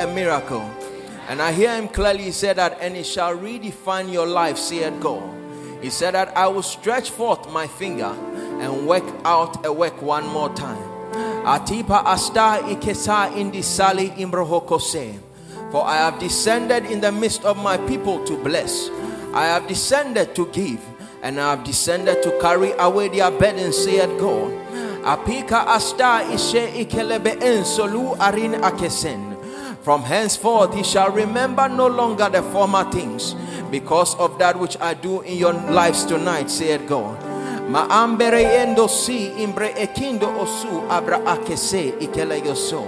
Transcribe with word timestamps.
a 0.00 0.06
miracle. 0.06 0.68
And 1.28 1.40
I 1.40 1.52
hear 1.52 1.74
him 1.76 1.88
clearly. 1.88 2.24
He 2.24 2.32
said 2.32 2.56
that, 2.56 2.78
and 2.80 2.96
it 2.96 3.06
shall 3.06 3.36
redefine 3.36 4.12
your 4.12 4.26
life, 4.26 4.58
saith 4.58 4.98
God. 5.00 5.22
He 5.80 5.90
said 5.90 6.14
that 6.14 6.36
I 6.36 6.48
will 6.48 6.62
stretch 6.62 7.10
forth 7.10 7.50
my 7.52 7.66
finger 7.66 8.12
and 8.60 8.86
work 8.86 9.04
out 9.24 9.64
a 9.64 9.72
work 9.72 10.02
one 10.02 10.26
more 10.26 10.52
time. 10.54 10.82
Atipa 11.44 12.04
asta 12.04 12.60
ikesa 12.68 13.32
indisali 13.34 14.16
imbrohokose. 14.18 15.18
For 15.70 15.84
I 15.86 15.96
have 15.96 16.18
descended 16.18 16.84
in 16.86 17.00
the 17.00 17.12
midst 17.12 17.44
of 17.44 17.56
my 17.56 17.76
people 17.86 18.24
to 18.26 18.36
bless. 18.42 18.90
I 19.32 19.46
have 19.46 19.68
descended 19.68 20.34
to 20.34 20.46
give, 20.46 20.80
and 21.22 21.40
I 21.40 21.50
have 21.50 21.64
descended 21.64 22.22
to 22.24 22.38
carry 22.40 22.72
away 22.72 23.08
their 23.08 23.30
burdens, 23.30 23.78
saith 23.78 24.10
God. 24.18 24.52
Apika 25.04 25.66
asta 25.66 26.24
ishe 26.32 26.68
ikelebe 26.84 27.38
ensolu 27.40 28.18
arin 28.18 28.60
akesen. 28.60 29.29
From 29.82 30.02
henceforth 30.02 30.74
he 30.74 30.82
shall 30.82 31.10
remember 31.10 31.68
no 31.68 31.86
longer 31.86 32.28
the 32.28 32.42
former 32.42 32.84
things, 32.90 33.34
because 33.70 34.14
of 34.16 34.38
that 34.38 34.58
which 34.58 34.76
I 34.80 34.94
do 34.94 35.22
in 35.22 35.38
your 35.38 35.54
lives 35.54 36.04
tonight, 36.04 36.50
said 36.50 36.86
God. 36.86 37.18
Ma 37.70 37.86
ambere 37.88 38.44
endo 38.44 38.88
si 38.88 39.30
imbre 39.38 39.72
ekindo 39.74 40.26
osu 40.36 40.88
abra 40.90 41.18
akese 41.20 41.92
ikele 41.98 42.44
yoso. 42.44 42.84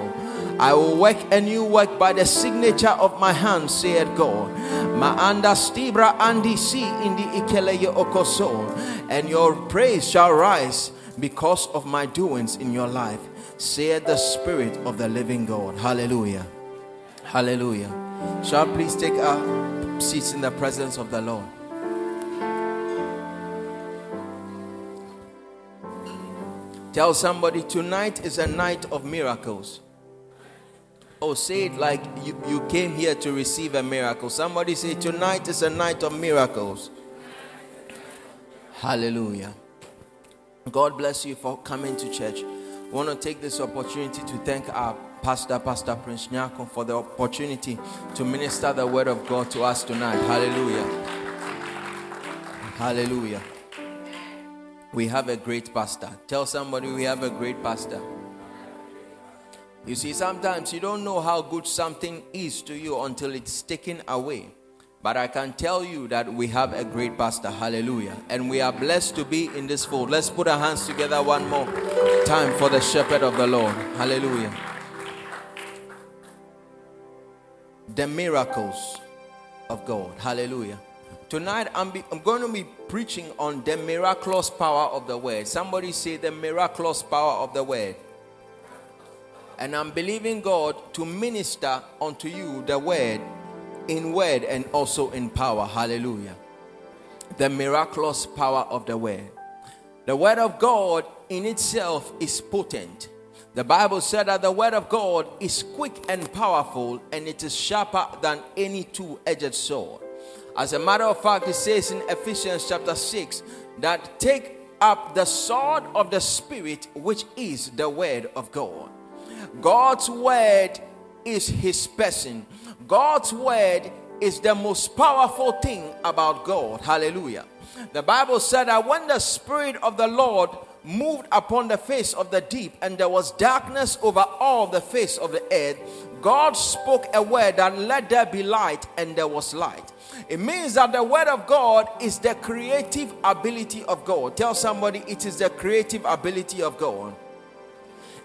I 0.58 0.74
will 0.74 0.96
work 0.96 1.16
a 1.32 1.40
new 1.40 1.64
work 1.64 1.98
by 1.98 2.12
the 2.12 2.26
signature 2.26 2.88
of 2.88 3.18
my 3.18 3.32
hand, 3.32 3.70
said 3.70 4.14
God. 4.16 4.50
Ma 4.98 5.16
anda 5.18 5.54
stibra 5.54 6.18
andi 6.18 6.58
si 6.58 6.82
indi 6.82 7.22
ikele 7.40 7.78
okoso. 7.94 8.68
And 9.08 9.28
your 9.28 9.54
praise 9.54 10.08
shall 10.08 10.32
rise 10.32 10.90
because 11.18 11.68
of 11.68 11.86
my 11.86 12.06
doings 12.06 12.56
in 12.56 12.72
your 12.72 12.88
life, 12.88 13.20
saith 13.56 14.04
the 14.04 14.16
Spirit 14.16 14.76
of 14.84 14.98
the 14.98 15.08
living 15.08 15.46
God. 15.46 15.78
Hallelujah. 15.78 16.44
Hallelujah. 17.32 17.88
Shall 18.44 18.68
I 18.68 18.74
please 18.74 18.94
take 18.94 19.14
our 19.14 19.98
seats 20.02 20.34
in 20.34 20.42
the 20.42 20.50
presence 20.50 20.98
of 20.98 21.10
the 21.10 21.22
Lord? 21.22 21.46
Tell 26.92 27.14
somebody 27.14 27.62
tonight 27.62 28.22
is 28.22 28.36
a 28.36 28.46
night 28.46 28.84
of 28.92 29.06
miracles. 29.06 29.80
Oh, 31.22 31.32
say 31.32 31.62
it 31.62 31.76
like 31.76 32.04
you, 32.22 32.38
you 32.46 32.60
came 32.68 32.94
here 32.94 33.14
to 33.14 33.32
receive 33.32 33.76
a 33.76 33.82
miracle. 33.82 34.28
Somebody 34.28 34.74
say, 34.74 34.92
Tonight 34.92 35.48
is 35.48 35.62
a 35.62 35.70
night 35.70 36.02
of 36.02 36.12
miracles. 36.12 36.90
Hallelujah. 38.74 39.54
God 40.70 40.98
bless 40.98 41.24
you 41.24 41.34
for 41.34 41.56
coming 41.62 41.96
to 41.96 42.10
church. 42.10 42.42
Want 42.90 43.08
to 43.08 43.14
take 43.14 43.40
this 43.40 43.58
opportunity 43.58 44.20
to 44.20 44.36
thank 44.44 44.68
our 44.68 44.94
pastor, 45.22 45.58
Pastor 45.58 45.94
Prince 45.94 46.26
Nyako, 46.28 46.68
for 46.68 46.84
the 46.84 46.96
opportunity 46.96 47.78
to 48.14 48.24
minister 48.24 48.72
the 48.72 48.86
word 48.86 49.08
of 49.08 49.26
God 49.28 49.50
to 49.52 49.62
us 49.62 49.84
tonight. 49.84 50.18
Hallelujah. 50.22 50.84
Hallelujah. 52.76 53.40
We 54.92 55.06
have 55.08 55.28
a 55.28 55.36
great 55.36 55.72
pastor. 55.72 56.10
Tell 56.26 56.44
somebody 56.44 56.90
we 56.90 57.04
have 57.04 57.22
a 57.22 57.30
great 57.30 57.62
pastor. 57.62 58.00
You 59.86 59.94
see, 59.94 60.12
sometimes 60.12 60.72
you 60.72 60.80
don't 60.80 61.02
know 61.02 61.20
how 61.20 61.42
good 61.42 61.66
something 61.66 62.22
is 62.32 62.62
to 62.62 62.74
you 62.74 63.00
until 63.02 63.32
it's 63.34 63.62
taken 63.62 64.02
away. 64.08 64.50
But 65.02 65.16
I 65.16 65.26
can 65.26 65.52
tell 65.54 65.84
you 65.84 66.06
that 66.08 66.32
we 66.32 66.46
have 66.48 66.72
a 66.72 66.84
great 66.84 67.18
pastor. 67.18 67.50
Hallelujah. 67.50 68.16
And 68.28 68.48
we 68.48 68.60
are 68.60 68.72
blessed 68.72 69.16
to 69.16 69.24
be 69.24 69.46
in 69.56 69.66
this 69.66 69.84
fold. 69.84 70.10
Let's 70.10 70.30
put 70.30 70.46
our 70.46 70.58
hands 70.58 70.86
together 70.86 71.22
one 71.22 71.48
more 71.48 71.66
time 72.24 72.56
for 72.58 72.68
the 72.68 72.80
shepherd 72.80 73.22
of 73.22 73.36
the 73.36 73.46
Lord. 73.46 73.74
Hallelujah. 73.96 74.71
The 77.94 78.06
miracles 78.06 78.98
of 79.68 79.84
God. 79.84 80.12
Hallelujah. 80.18 80.78
Tonight 81.28 81.68
I'm, 81.74 81.90
be, 81.90 82.04
I'm 82.12 82.20
going 82.20 82.42
to 82.42 82.52
be 82.52 82.64
preaching 82.88 83.30
on 83.38 83.64
the 83.64 83.76
miraculous 83.76 84.50
power 84.50 84.88
of 84.90 85.06
the 85.06 85.16
word. 85.16 85.46
Somebody 85.46 85.92
say 85.92 86.16
the 86.16 86.30
miraculous 86.30 87.02
power 87.02 87.42
of 87.42 87.54
the 87.54 87.62
word. 87.62 87.96
And 89.58 89.76
I'm 89.76 89.90
believing 89.90 90.40
God 90.40 90.94
to 90.94 91.04
minister 91.04 91.82
unto 92.00 92.28
you 92.28 92.64
the 92.66 92.78
word 92.78 93.20
in 93.88 94.12
word 94.12 94.44
and 94.44 94.64
also 94.72 95.10
in 95.10 95.30
power. 95.30 95.66
Hallelujah. 95.66 96.34
The 97.38 97.48
miraculous 97.48 98.26
power 98.26 98.66
of 98.68 98.86
the 98.86 98.96
word. 98.96 99.30
The 100.06 100.16
word 100.16 100.38
of 100.38 100.58
God 100.58 101.04
in 101.28 101.46
itself 101.46 102.12
is 102.20 102.40
potent. 102.40 103.08
The 103.54 103.64
Bible 103.64 104.00
said 104.00 104.28
that 104.28 104.40
the 104.40 104.50
word 104.50 104.72
of 104.72 104.88
God 104.88 105.26
is 105.38 105.62
quick 105.74 106.06
and 106.08 106.32
powerful 106.32 107.02
and 107.12 107.28
it 107.28 107.42
is 107.42 107.54
sharper 107.54 108.06
than 108.22 108.40
any 108.56 108.84
two 108.84 109.20
edged 109.26 109.54
sword. 109.54 110.02
As 110.56 110.72
a 110.72 110.78
matter 110.78 111.04
of 111.04 111.20
fact, 111.20 111.48
it 111.48 111.54
says 111.54 111.90
in 111.90 112.02
Ephesians 112.08 112.66
chapter 112.66 112.94
6 112.94 113.42
that 113.80 114.18
take 114.18 114.58
up 114.80 115.14
the 115.14 115.26
sword 115.26 115.84
of 115.94 116.10
the 116.10 116.20
Spirit, 116.20 116.88
which 116.94 117.24
is 117.36 117.70
the 117.70 117.88
word 117.88 118.30
of 118.34 118.50
God. 118.52 118.88
God's 119.60 120.08
word 120.08 120.80
is 121.24 121.46
his 121.46 121.86
person. 121.86 122.46
God's 122.88 123.34
word 123.34 123.90
is 124.20 124.40
the 124.40 124.54
most 124.54 124.96
powerful 124.96 125.52
thing 125.60 125.92
about 126.04 126.44
God. 126.44 126.80
Hallelujah. 126.80 127.44
The 127.92 128.02
Bible 128.02 128.40
said 128.40 128.64
that 128.64 128.86
when 128.86 129.06
the 129.08 129.18
Spirit 129.18 129.76
of 129.82 129.96
the 129.96 130.06
Lord 130.06 130.50
moved 130.84 131.26
upon 131.32 131.68
the 131.68 131.78
face 131.78 132.12
of 132.12 132.30
the 132.30 132.40
deep 132.40 132.74
and 132.82 132.98
there 132.98 133.08
was 133.08 133.32
darkness 133.32 133.98
over 134.02 134.24
all 134.40 134.66
the 134.66 134.80
face 134.80 135.18
of 135.18 135.32
the 135.32 135.42
earth, 135.52 135.78
God 136.20 136.52
spoke 136.52 137.06
a 137.14 137.22
word 137.22 137.56
that 137.56 137.78
let 137.78 138.08
there 138.08 138.26
be 138.26 138.42
light 138.42 138.86
and 138.96 139.16
there 139.16 139.28
was 139.28 139.54
light. 139.54 139.92
It 140.28 140.38
means 140.38 140.74
that 140.74 140.92
the 140.92 141.02
word 141.02 141.28
of 141.28 141.46
God 141.46 141.88
is 142.00 142.18
the 142.18 142.34
creative 142.36 143.12
ability 143.24 143.84
of 143.84 144.04
God. 144.04 144.36
Tell 144.36 144.54
somebody 144.54 145.02
it 145.06 145.26
is 145.26 145.38
the 145.38 145.50
creative 145.50 146.04
ability 146.04 146.62
of 146.62 146.78
God. 146.78 147.14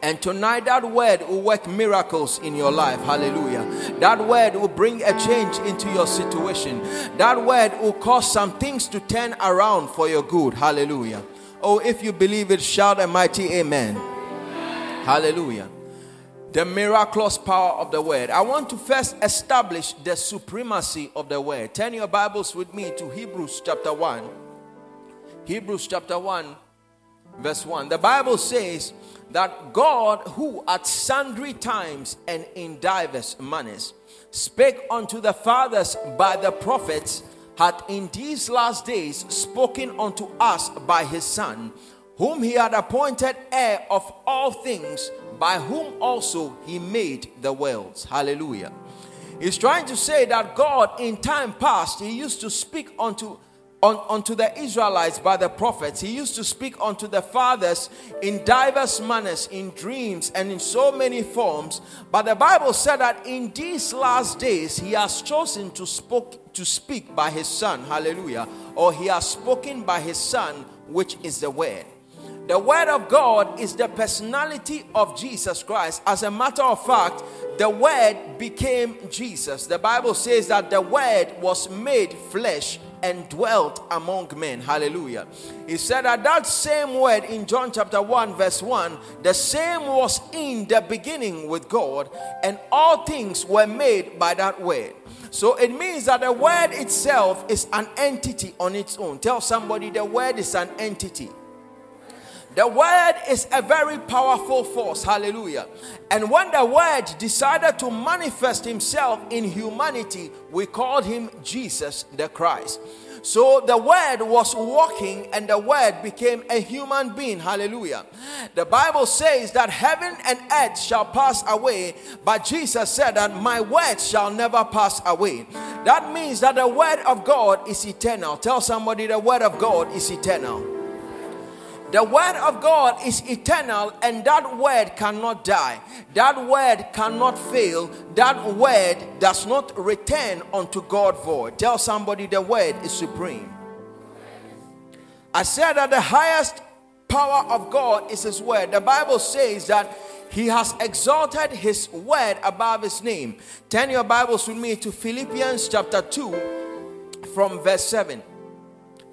And 0.02 0.22
tonight, 0.22 0.66
that 0.66 0.90
word 0.90 1.22
will 1.28 1.42
work 1.42 1.68
miracles 1.68 2.38
in 2.40 2.56
your 2.56 2.72
life. 2.72 3.00
Hallelujah. 3.02 3.66
That 4.00 4.26
word 4.28 4.54
will 4.54 4.68
bring 4.68 5.02
a 5.02 5.20
change 5.20 5.58
into 5.60 5.92
your 5.92 6.06
situation. 6.06 6.84
That 7.18 7.44
word 7.44 7.72
will 7.82 7.94
cause 7.94 8.32
some 8.32 8.60
things 8.60 8.88
to 8.90 9.00
turn 9.00 9.36
around 9.42 9.88
for 9.90 10.08
your 10.08 10.22
good. 10.22 10.54
Hallelujah. 10.54 11.24
Oh, 11.62 11.80
if 11.80 12.04
you 12.04 12.14
believe 12.14 12.52
it, 12.52 12.62
shout 12.62 13.00
a 13.00 13.08
mighty 13.08 13.54
amen. 13.54 13.98
amen. 13.98 15.06
Hallelujah. 15.06 15.70
The 16.54 16.66
miraculous 16.66 17.38
power 17.38 17.74
of 17.74 17.92
the 17.92 18.02
word. 18.02 18.30
I 18.30 18.42
want 18.42 18.70
to 18.70 18.78
first 18.78 19.16
establish 19.22 19.94
the 19.94 20.16
supremacy 20.16 21.12
of 21.16 21.30
the 21.30 21.42
word. 21.42 21.74
Turn 21.74 21.94
your 21.94 22.08
Bibles 22.08 22.56
with 22.56 22.74
me 22.74 22.92
to 22.98 23.10
Hebrews 23.10 23.62
chapter 23.66 23.94
1. 23.94 24.24
Hebrews 25.46 25.88
chapter 25.88 26.18
1, 26.18 26.56
verse 27.40 27.66
1. 27.66 27.90
The 27.90 27.98
Bible 27.98 28.38
says, 28.38 28.94
that 29.32 29.74
God, 29.74 30.22
who 30.30 30.64
at 30.68 30.88
sundry 30.88 31.54
times 31.54 32.18
and 32.28 32.46
in 32.56 32.80
divers 32.80 33.36
manners 33.40 33.94
spake 34.32 34.82
unto 34.90 35.20
the 35.20 35.34
fathers 35.34 35.98
by 36.18 36.38
the 36.38 36.52
prophets, 36.52 37.24
hath 37.58 37.90
in 37.90 38.10
these 38.14 38.50
last 38.50 38.86
days 38.86 39.26
spoken 39.30 40.00
unto 40.00 40.28
us 40.40 40.70
by 40.70 41.04
his 41.04 41.24
Son, 41.24 41.72
whom 42.18 42.44
he 42.44 42.54
had 42.54 42.74
appointed 42.74 43.36
heir 43.52 43.86
of 43.90 44.12
all 44.26 44.52
things, 44.52 45.12
by 45.40 45.60
whom 45.60 46.02
also 46.02 46.56
he 46.66 46.80
made 46.80 47.30
the 47.42 47.52
worlds. 47.52 48.06
Hallelujah. 48.06 48.72
He's 49.40 49.58
trying 49.58 49.86
to 49.86 49.96
say 49.96 50.26
that 50.26 50.56
God, 50.56 51.00
in 51.00 51.18
time 51.18 51.54
past, 51.54 52.00
he 52.00 52.12
used 52.12 52.42
to 52.42 52.50
speak 52.50 52.90
unto 52.98 53.38
on, 53.82 54.04
unto 54.10 54.34
the 54.34 54.58
Israelites 54.58 55.20
by 55.20 55.38
the 55.38 55.50
prophets. 55.50 56.02
He 56.02 56.16
used 56.16 56.36
to 56.36 56.44
speak 56.44 56.76
unto 56.82 57.08
the 57.08 57.22
fathers 57.22 57.90
in 58.22 58.44
diverse 58.44 59.00
manners, 59.00 59.48
in 59.52 59.70
dreams, 59.72 60.32
and 60.34 60.52
in 60.52 60.60
so 60.60 60.92
many 60.92 61.22
forms. 61.22 61.82
But 62.12 62.24
the 62.24 62.36
Bible 62.36 62.74
said 62.74 62.98
that 62.98 63.26
in 63.26 63.52
these 63.54 63.94
last 63.94 64.40
days 64.40 64.78
he 64.78 64.94
has 64.94 65.22
chosen 65.22 65.72
to 65.72 65.86
spoke 65.86 66.54
to 66.54 66.66
speak 66.66 67.16
by 67.16 67.30
his 67.30 67.48
son. 67.48 67.84
Hallelujah. 67.84 68.48
Or 68.76 68.92
he 68.92 69.08
has 69.08 69.30
spoken 69.30 69.84
by 69.84 70.00
his 70.00 70.18
son, 70.18 70.56
which 70.88 71.18
is 71.22 71.40
the 71.40 71.52
word. 71.52 71.86
The 72.48 72.58
word 72.58 72.88
of 72.88 73.10
God 73.10 73.60
is 73.60 73.76
the 73.76 73.90
personality 73.90 74.86
of 74.96 75.20
Jesus 75.20 75.64
Christ. 75.64 76.02
As 76.08 76.24
a 76.24 76.32
matter 76.32 76.64
of 76.64 76.84
fact, 76.86 77.22
the 77.58 77.70
word 77.70 78.38
became 78.38 78.98
Jesus. 79.10 79.68
The 79.68 79.78
Bible 79.78 80.14
says 80.14 80.48
that 80.48 80.70
the 80.70 80.82
word 80.82 81.28
was 81.42 81.70
made 81.70 82.14
flesh 82.14 82.80
and 83.04 83.28
dwelt 83.30 83.86
among 83.92 84.32
men. 84.38 84.62
Hallelujah. 84.62 85.28
He 85.68 85.78
said 85.78 86.06
that 86.06 86.24
that 86.24 86.48
same 86.48 86.96
word 86.96 87.24
in 87.26 87.46
John 87.46 87.72
chapter 87.72 88.02
1, 88.02 88.36
verse 88.36 88.62
1, 88.62 88.98
the 89.24 89.34
same 89.34 89.86
was 89.86 90.20
in 90.34 90.68
the 90.68 90.82
beginning 90.82 91.48
with 91.48 91.70
God, 91.70 92.10
and 92.44 92.60
all 92.72 93.06
things 93.06 93.46
were 93.46 93.68
made 93.68 94.18
by 94.20 94.34
that 94.36 94.62
word. 94.62 94.94
So 95.30 95.56
it 95.56 95.72
means 95.72 96.06
that 96.06 96.22
the 96.22 96.32
word 96.32 96.70
itself 96.72 97.46
is 97.50 97.68
an 97.74 97.88
entity 97.98 98.56
on 98.60 98.76
its 98.76 98.98
own. 98.98 99.20
Tell 99.20 99.42
somebody 99.42 99.90
the 99.90 100.06
word 100.06 100.40
is 100.40 100.56
an 100.56 100.70
entity. 100.80 101.30
The 102.58 102.68
word 102.68 103.14
is 103.30 103.46
a 103.52 103.62
very 103.62 104.00
powerful 104.00 104.64
force. 104.64 105.04
Hallelujah. 105.04 105.68
And 106.10 106.28
when 106.32 106.50
the 106.50 106.66
word 106.66 107.06
decided 107.20 107.78
to 107.78 107.92
manifest 107.92 108.66
himself 108.66 109.20
in 109.30 109.44
humanity, 109.44 110.32
we 110.50 110.66
called 110.66 111.06
him 111.06 111.30
Jesus 111.44 112.06
the 112.16 112.28
Christ. 112.28 112.80
So 113.22 113.64
the 113.64 113.78
word 113.78 114.24
was 114.24 114.56
walking 114.56 115.28
and 115.34 115.48
the 115.48 115.60
word 115.60 116.02
became 116.02 116.44
a 116.50 116.60
human 116.60 117.14
being. 117.14 117.40
Hallelujah. 117.40 118.08
The 118.56 118.66
Bible 118.66 119.06
says 119.06 119.52
that 119.52 119.70
heaven 119.70 120.18
and 120.26 120.40
earth 120.52 120.80
shall 120.80 121.06
pass 121.06 121.44
away, 121.48 121.94
but 122.26 122.44
Jesus 122.44 122.90
said 122.90 123.12
that 123.18 123.36
my 123.40 123.62
word 123.62 124.00
shall 124.00 124.32
never 124.32 124.66
pass 124.66 125.00
away. 125.06 125.46
That 125.86 126.12
means 126.12 126.40
that 126.40 126.56
the 126.56 126.68
word 126.68 127.04
of 127.06 127.24
God 127.24 127.70
is 127.70 127.86
eternal. 127.86 128.36
Tell 128.36 128.62
somebody 128.62 129.06
the 129.06 129.20
word 129.20 129.44
of 129.44 129.60
God 129.60 129.92
is 129.92 130.10
eternal. 130.10 130.77
The 131.92 132.04
word 132.04 132.36
of 132.36 132.62
God 132.62 133.00
is 133.06 133.22
eternal, 133.30 133.94
and 134.02 134.26
that 134.26 134.58
word 134.58 134.92
cannot 134.98 135.46
die. 135.46 135.80
That 136.14 136.46
word 136.46 136.86
cannot 136.92 137.40
fail. 137.40 137.88
That 138.16 138.54
word 138.56 138.98
does 139.20 139.46
not 139.46 139.78
return 139.80 140.42
unto 140.54 140.82
God 140.84 141.24
void. 141.24 141.58
Tell 141.58 141.78
somebody 141.78 142.28
the 142.28 142.42
word 142.42 142.76
is 142.84 142.92
supreme. 142.92 143.54
I 145.34 145.44
said 145.44 145.74
that 145.74 145.90
the 145.90 146.02
highest 146.02 146.62
power 147.08 147.46
of 147.50 147.70
God 147.70 148.12
is 148.12 148.24
His 148.24 148.42
word. 148.42 148.72
The 148.72 148.82
Bible 148.82 149.20
says 149.20 149.68
that 149.68 149.98
He 150.30 150.48
has 150.48 150.76
exalted 150.82 151.52
His 151.52 151.90
word 151.90 152.36
above 152.44 152.84
His 152.84 153.02
name. 153.02 153.38
Turn 153.70 153.90
your 153.90 154.04
Bibles 154.04 154.46
with 154.48 154.58
me 154.58 154.76
to 154.76 154.92
Philippians 154.92 155.70
chapter 155.70 156.02
2 156.02 157.24
from 157.34 157.60
verse 157.60 157.86
7. 157.86 158.22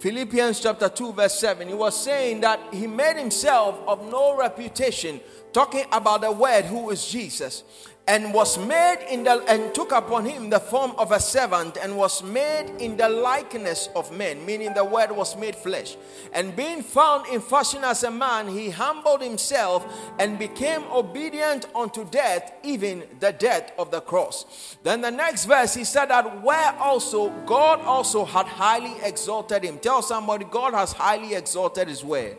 Philippians 0.04 0.60
chapter 0.60 0.90
2, 0.90 1.14
verse 1.14 1.40
7, 1.40 1.66
he 1.66 1.72
was 1.72 1.98
saying 1.98 2.42
that 2.42 2.60
he 2.74 2.86
made 2.86 3.16
himself 3.16 3.80
of 3.88 4.06
no 4.10 4.36
reputation, 4.36 5.18
talking 5.50 5.86
about 5.90 6.20
the 6.20 6.30
word 6.30 6.66
who 6.66 6.90
is 6.90 7.06
Jesus 7.06 7.64
and 8.06 8.34
was 8.34 8.58
made 8.58 8.98
in 9.08 9.24
the 9.24 9.42
and 9.48 9.74
took 9.74 9.92
upon 9.92 10.26
him 10.26 10.50
the 10.50 10.60
form 10.60 10.92
of 10.98 11.10
a 11.12 11.18
servant 11.20 11.78
and 11.78 11.96
was 11.96 12.22
made 12.22 12.70
in 12.78 12.96
the 12.96 13.08
likeness 13.08 13.88
of 13.96 14.12
men 14.12 14.44
meaning 14.44 14.74
the 14.74 14.84
word 14.84 15.10
was 15.10 15.36
made 15.36 15.56
flesh. 15.56 15.96
And 16.32 16.54
being 16.54 16.82
found 16.82 17.26
in 17.28 17.40
fashion 17.40 17.82
as 17.82 18.02
a 18.02 18.10
man 18.10 18.48
he 18.48 18.68
humbled 18.68 19.22
himself 19.22 19.86
and 20.18 20.38
became 20.38 20.84
obedient 20.92 21.66
unto 21.74 22.04
death 22.10 22.52
even 22.62 23.04
the 23.20 23.32
death 23.32 23.72
of 23.78 23.90
the 23.90 24.00
cross. 24.00 24.76
Then 24.82 25.00
the 25.00 25.10
next 25.10 25.46
verse 25.46 25.74
he 25.74 25.84
said 25.84 26.06
that 26.06 26.42
where 26.42 26.72
also 26.74 27.30
god 27.46 27.80
also 27.80 28.24
had 28.24 28.46
highly 28.46 28.94
exalted 29.02 29.64
him. 29.64 29.78
Tell 29.78 30.02
somebody 30.02 30.44
god 30.44 30.74
has 30.74 30.92
highly 30.92 31.34
exalted 31.34 31.88
his 31.88 32.04
word 32.04 32.36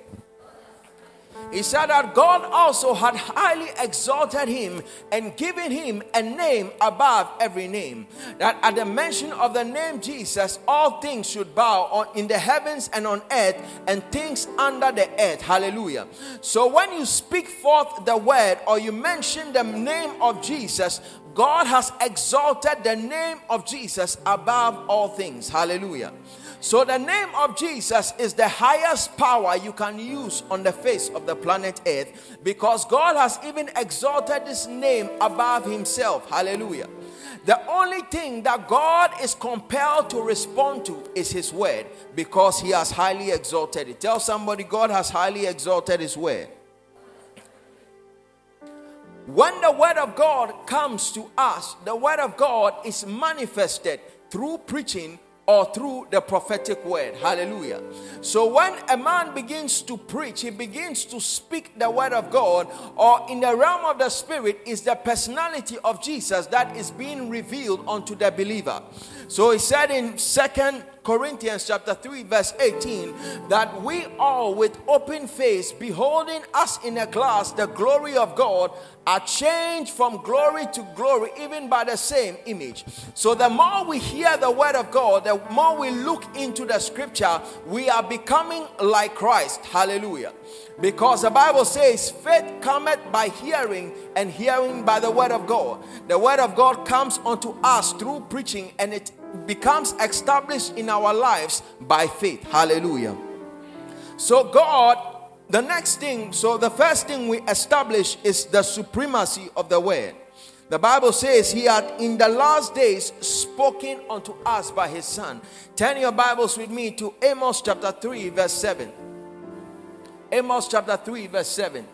he 1.52 1.62
said 1.64 1.88
that 1.88 2.14
God 2.14 2.44
also 2.52 2.94
had 2.94 3.16
highly 3.16 3.70
exalted 3.80 4.48
him 4.48 4.82
and 5.12 5.36
given 5.38 5.72
him 5.72 6.04
a 6.14 6.22
name 6.22 6.72
above 6.82 7.30
every 7.40 7.68
name. 7.68 8.08
That 8.40 8.58
at 8.62 8.76
the 8.76 8.86
mention 8.86 9.32
of 9.34 9.54
the 9.54 9.64
name 9.64 10.02
Jesus, 10.02 10.60
all 10.68 11.00
things 11.00 11.30
should 11.30 11.56
bow 11.56 12.10
in 12.16 12.28
the 12.28 12.38
heavens 12.38 12.90
and 12.94 13.08
on 13.08 13.22
earth 13.32 13.56
and 13.88 14.04
things 14.12 14.48
under 14.58 14.92
the 14.92 15.10
earth. 15.20 15.42
Hallelujah. 15.42 16.08
So 16.42 16.68
when 16.68 16.92
you 16.94 17.06
speak 17.06 17.48
forth 17.48 18.06
the 18.06 18.18
word 18.18 18.60
or 18.68 18.80
you 18.80 18.92
mention 18.92 19.54
the 19.54 19.64
name 19.64 20.22
of 20.22 20.42
Jesus, 20.42 21.02
God 21.34 21.68
has 21.68 21.92
exalted 22.02 22.84
the 22.84 22.96
name 22.96 23.40
of 23.50 23.66
Jesus 23.66 24.18
above 24.26 24.90
all 24.90 25.10
things. 25.10 25.50
Hallelujah. 25.50 26.14
So, 26.66 26.84
the 26.84 26.98
name 26.98 27.30
of 27.36 27.56
Jesus 27.56 28.12
is 28.18 28.34
the 28.34 28.48
highest 28.48 29.16
power 29.18 29.56
you 29.56 29.72
can 29.72 30.00
use 30.00 30.42
on 30.50 30.64
the 30.64 30.72
face 30.72 31.10
of 31.10 31.28
the 31.28 31.36
planet 31.36 31.80
Earth 31.86 32.40
because 32.44 32.86
God 32.86 33.16
has 33.16 33.38
even 33.46 33.70
exalted 33.76 34.48
this 34.48 34.66
name 34.66 35.12
above 35.22 35.72
Himself. 35.72 36.28
Hallelujah. 36.28 36.90
The 37.46 37.64
only 37.70 38.02
thing 38.10 38.42
that 38.42 38.68
God 38.68 39.12
is 39.22 39.36
compelled 39.36 40.10
to 40.10 40.22
respond 40.24 40.86
to 40.86 41.08
is 41.14 41.30
His 41.30 41.54
word 41.54 41.86
because 42.16 42.60
He 42.60 42.72
has 42.72 42.90
highly 42.90 43.30
exalted 43.30 43.88
it. 43.88 44.02
Tell 44.02 44.20
somebody, 44.20 44.64
God 44.64 44.90
has 44.90 45.12
highly 45.12 45.46
exalted 45.46 46.00
His 46.00 46.18
word. 46.18 46.48
When 49.28 49.62
the 49.62 49.72
word 49.72 49.98
of 49.98 50.16
God 50.16 50.66
comes 50.66 51.12
to 51.12 51.30
us, 51.38 51.76
the 51.86 51.96
word 51.96 52.20
of 52.20 52.36
God 52.36 52.74
is 52.88 53.06
manifested 53.06 54.00
through 54.32 54.58
preaching 54.66 55.20
or 55.48 55.66
through 55.74 56.08
the 56.10 56.20
prophetic 56.22 56.84
word. 56.86 57.16
Hallelujah. 57.16 57.82
So 58.22 58.52
when 58.52 58.74
a 58.90 58.98
man 58.98 59.34
begins 59.36 59.82
to 59.84 59.98
preach, 59.98 60.42
he 60.42 60.50
begins 60.50 61.06
to 61.06 61.22
speak 61.22 61.78
the 61.78 61.90
word 61.90 62.14
of 62.14 62.32
God, 62.32 62.68
or 62.96 63.26
in 63.30 63.40
the 63.42 63.56
realm 63.56 63.86
of 63.86 64.00
the 64.00 64.10
spirit, 64.10 64.60
is 64.66 64.82
the 64.82 64.96
personality 64.96 65.78
of 65.84 66.02
Jesus 66.02 66.48
that 66.48 66.76
is 66.76 66.90
being 66.92 67.30
revealed 67.30 67.88
unto 67.88 68.16
the 68.16 68.32
believer. 68.32 68.82
So 69.28 69.52
he 69.52 69.60
said 69.60 69.92
in 69.92 70.18
Second 70.18 70.84
Corinthians 71.06 71.68
chapter 71.68 71.94
3 71.94 72.24
verse 72.24 72.54
18 72.60 73.48
that 73.50 73.82
we 73.84 74.06
all 74.18 74.56
with 74.56 74.78
open 74.88 75.28
face 75.28 75.72
beholding 75.72 76.42
us 76.54 76.84
in 76.84 76.98
a 76.98 77.06
glass 77.06 77.52
the 77.52 77.68
glory 77.68 78.18
of 78.18 78.36
God 78.36 78.72
are 79.08 79.20
changed 79.20 79.92
from 79.92 80.18
glory 80.24 80.66
to 80.74 80.88
glory 80.96 81.30
even 81.40 81.70
by 81.70 81.84
the 81.84 81.96
same 81.96 82.38
image. 82.46 82.86
So 83.14 83.36
the 83.36 83.50
more 83.50 83.86
we 83.86 84.00
hear 84.00 84.36
the 84.38 84.50
word 84.50 84.76
of 84.76 84.90
God, 84.90 85.26
the 85.26 85.40
more 85.52 85.78
we 85.78 85.92
look 85.92 86.24
into 86.36 86.66
the 86.66 86.80
scripture, 86.80 87.40
we 87.68 87.90
are 87.90 88.02
becoming 88.02 88.66
like 88.82 89.14
Christ. 89.14 89.64
Hallelujah. 89.66 90.34
Because 90.82 91.22
the 91.22 91.30
Bible 91.30 91.66
says, 91.66 92.10
faith 92.10 92.52
cometh 92.62 93.00
by 93.12 93.30
hearing, 93.30 93.94
and 94.16 94.30
hearing 94.30 94.84
by 94.84 95.00
the 95.00 95.12
word 95.12 95.32
of 95.32 95.46
God. 95.46 95.84
The 96.08 96.18
word 96.18 96.40
of 96.40 96.56
God 96.56 96.86
comes 96.86 97.20
unto 97.26 97.56
us 97.64 97.94
through 97.94 98.26
preaching, 98.30 98.74
and 98.80 98.94
it 98.94 99.12
becomes 99.46 99.94
established 99.94 100.78
in 100.78 100.90
our 100.90 101.14
lives 101.14 101.62
by 101.82 102.08
faith. 102.08 102.44
Hallelujah. 102.44 103.16
So, 104.18 104.46
God, 104.46 104.98
the 105.50 105.62
next 105.62 105.98
thing, 105.98 106.34
so 106.34 106.58
the 106.58 106.70
first 106.70 107.08
thing 107.08 107.28
we 107.28 107.42
establish 107.42 108.18
is 108.24 108.46
the 108.46 108.64
supremacy 108.64 109.50
of 109.56 109.70
the 109.70 109.80
word. 109.80 110.16
The 110.68 110.80
Bible 110.80 111.12
says 111.12 111.52
he 111.52 111.66
had 111.66 112.02
in 112.02 112.18
the 112.18 112.28
last 112.28 112.74
days 112.74 113.14
spoken 113.22 114.00
unto 114.10 114.34
us 114.46 114.72
by 114.72 114.88
his 114.88 115.06
son. 115.06 115.42
Turn 115.76 116.00
your 116.00 116.12
Bibles 116.12 116.58
with 116.58 116.72
me 116.72 116.92
to 116.92 117.14
Amos 117.22 117.62
chapter 117.62 117.92
3, 117.92 118.30
verse 118.30 118.54
7. 118.54 118.92
Amos 120.32 120.68
chapter 120.68 120.98
3, 120.98 121.28
verse 121.28 121.48
7. 121.50 121.86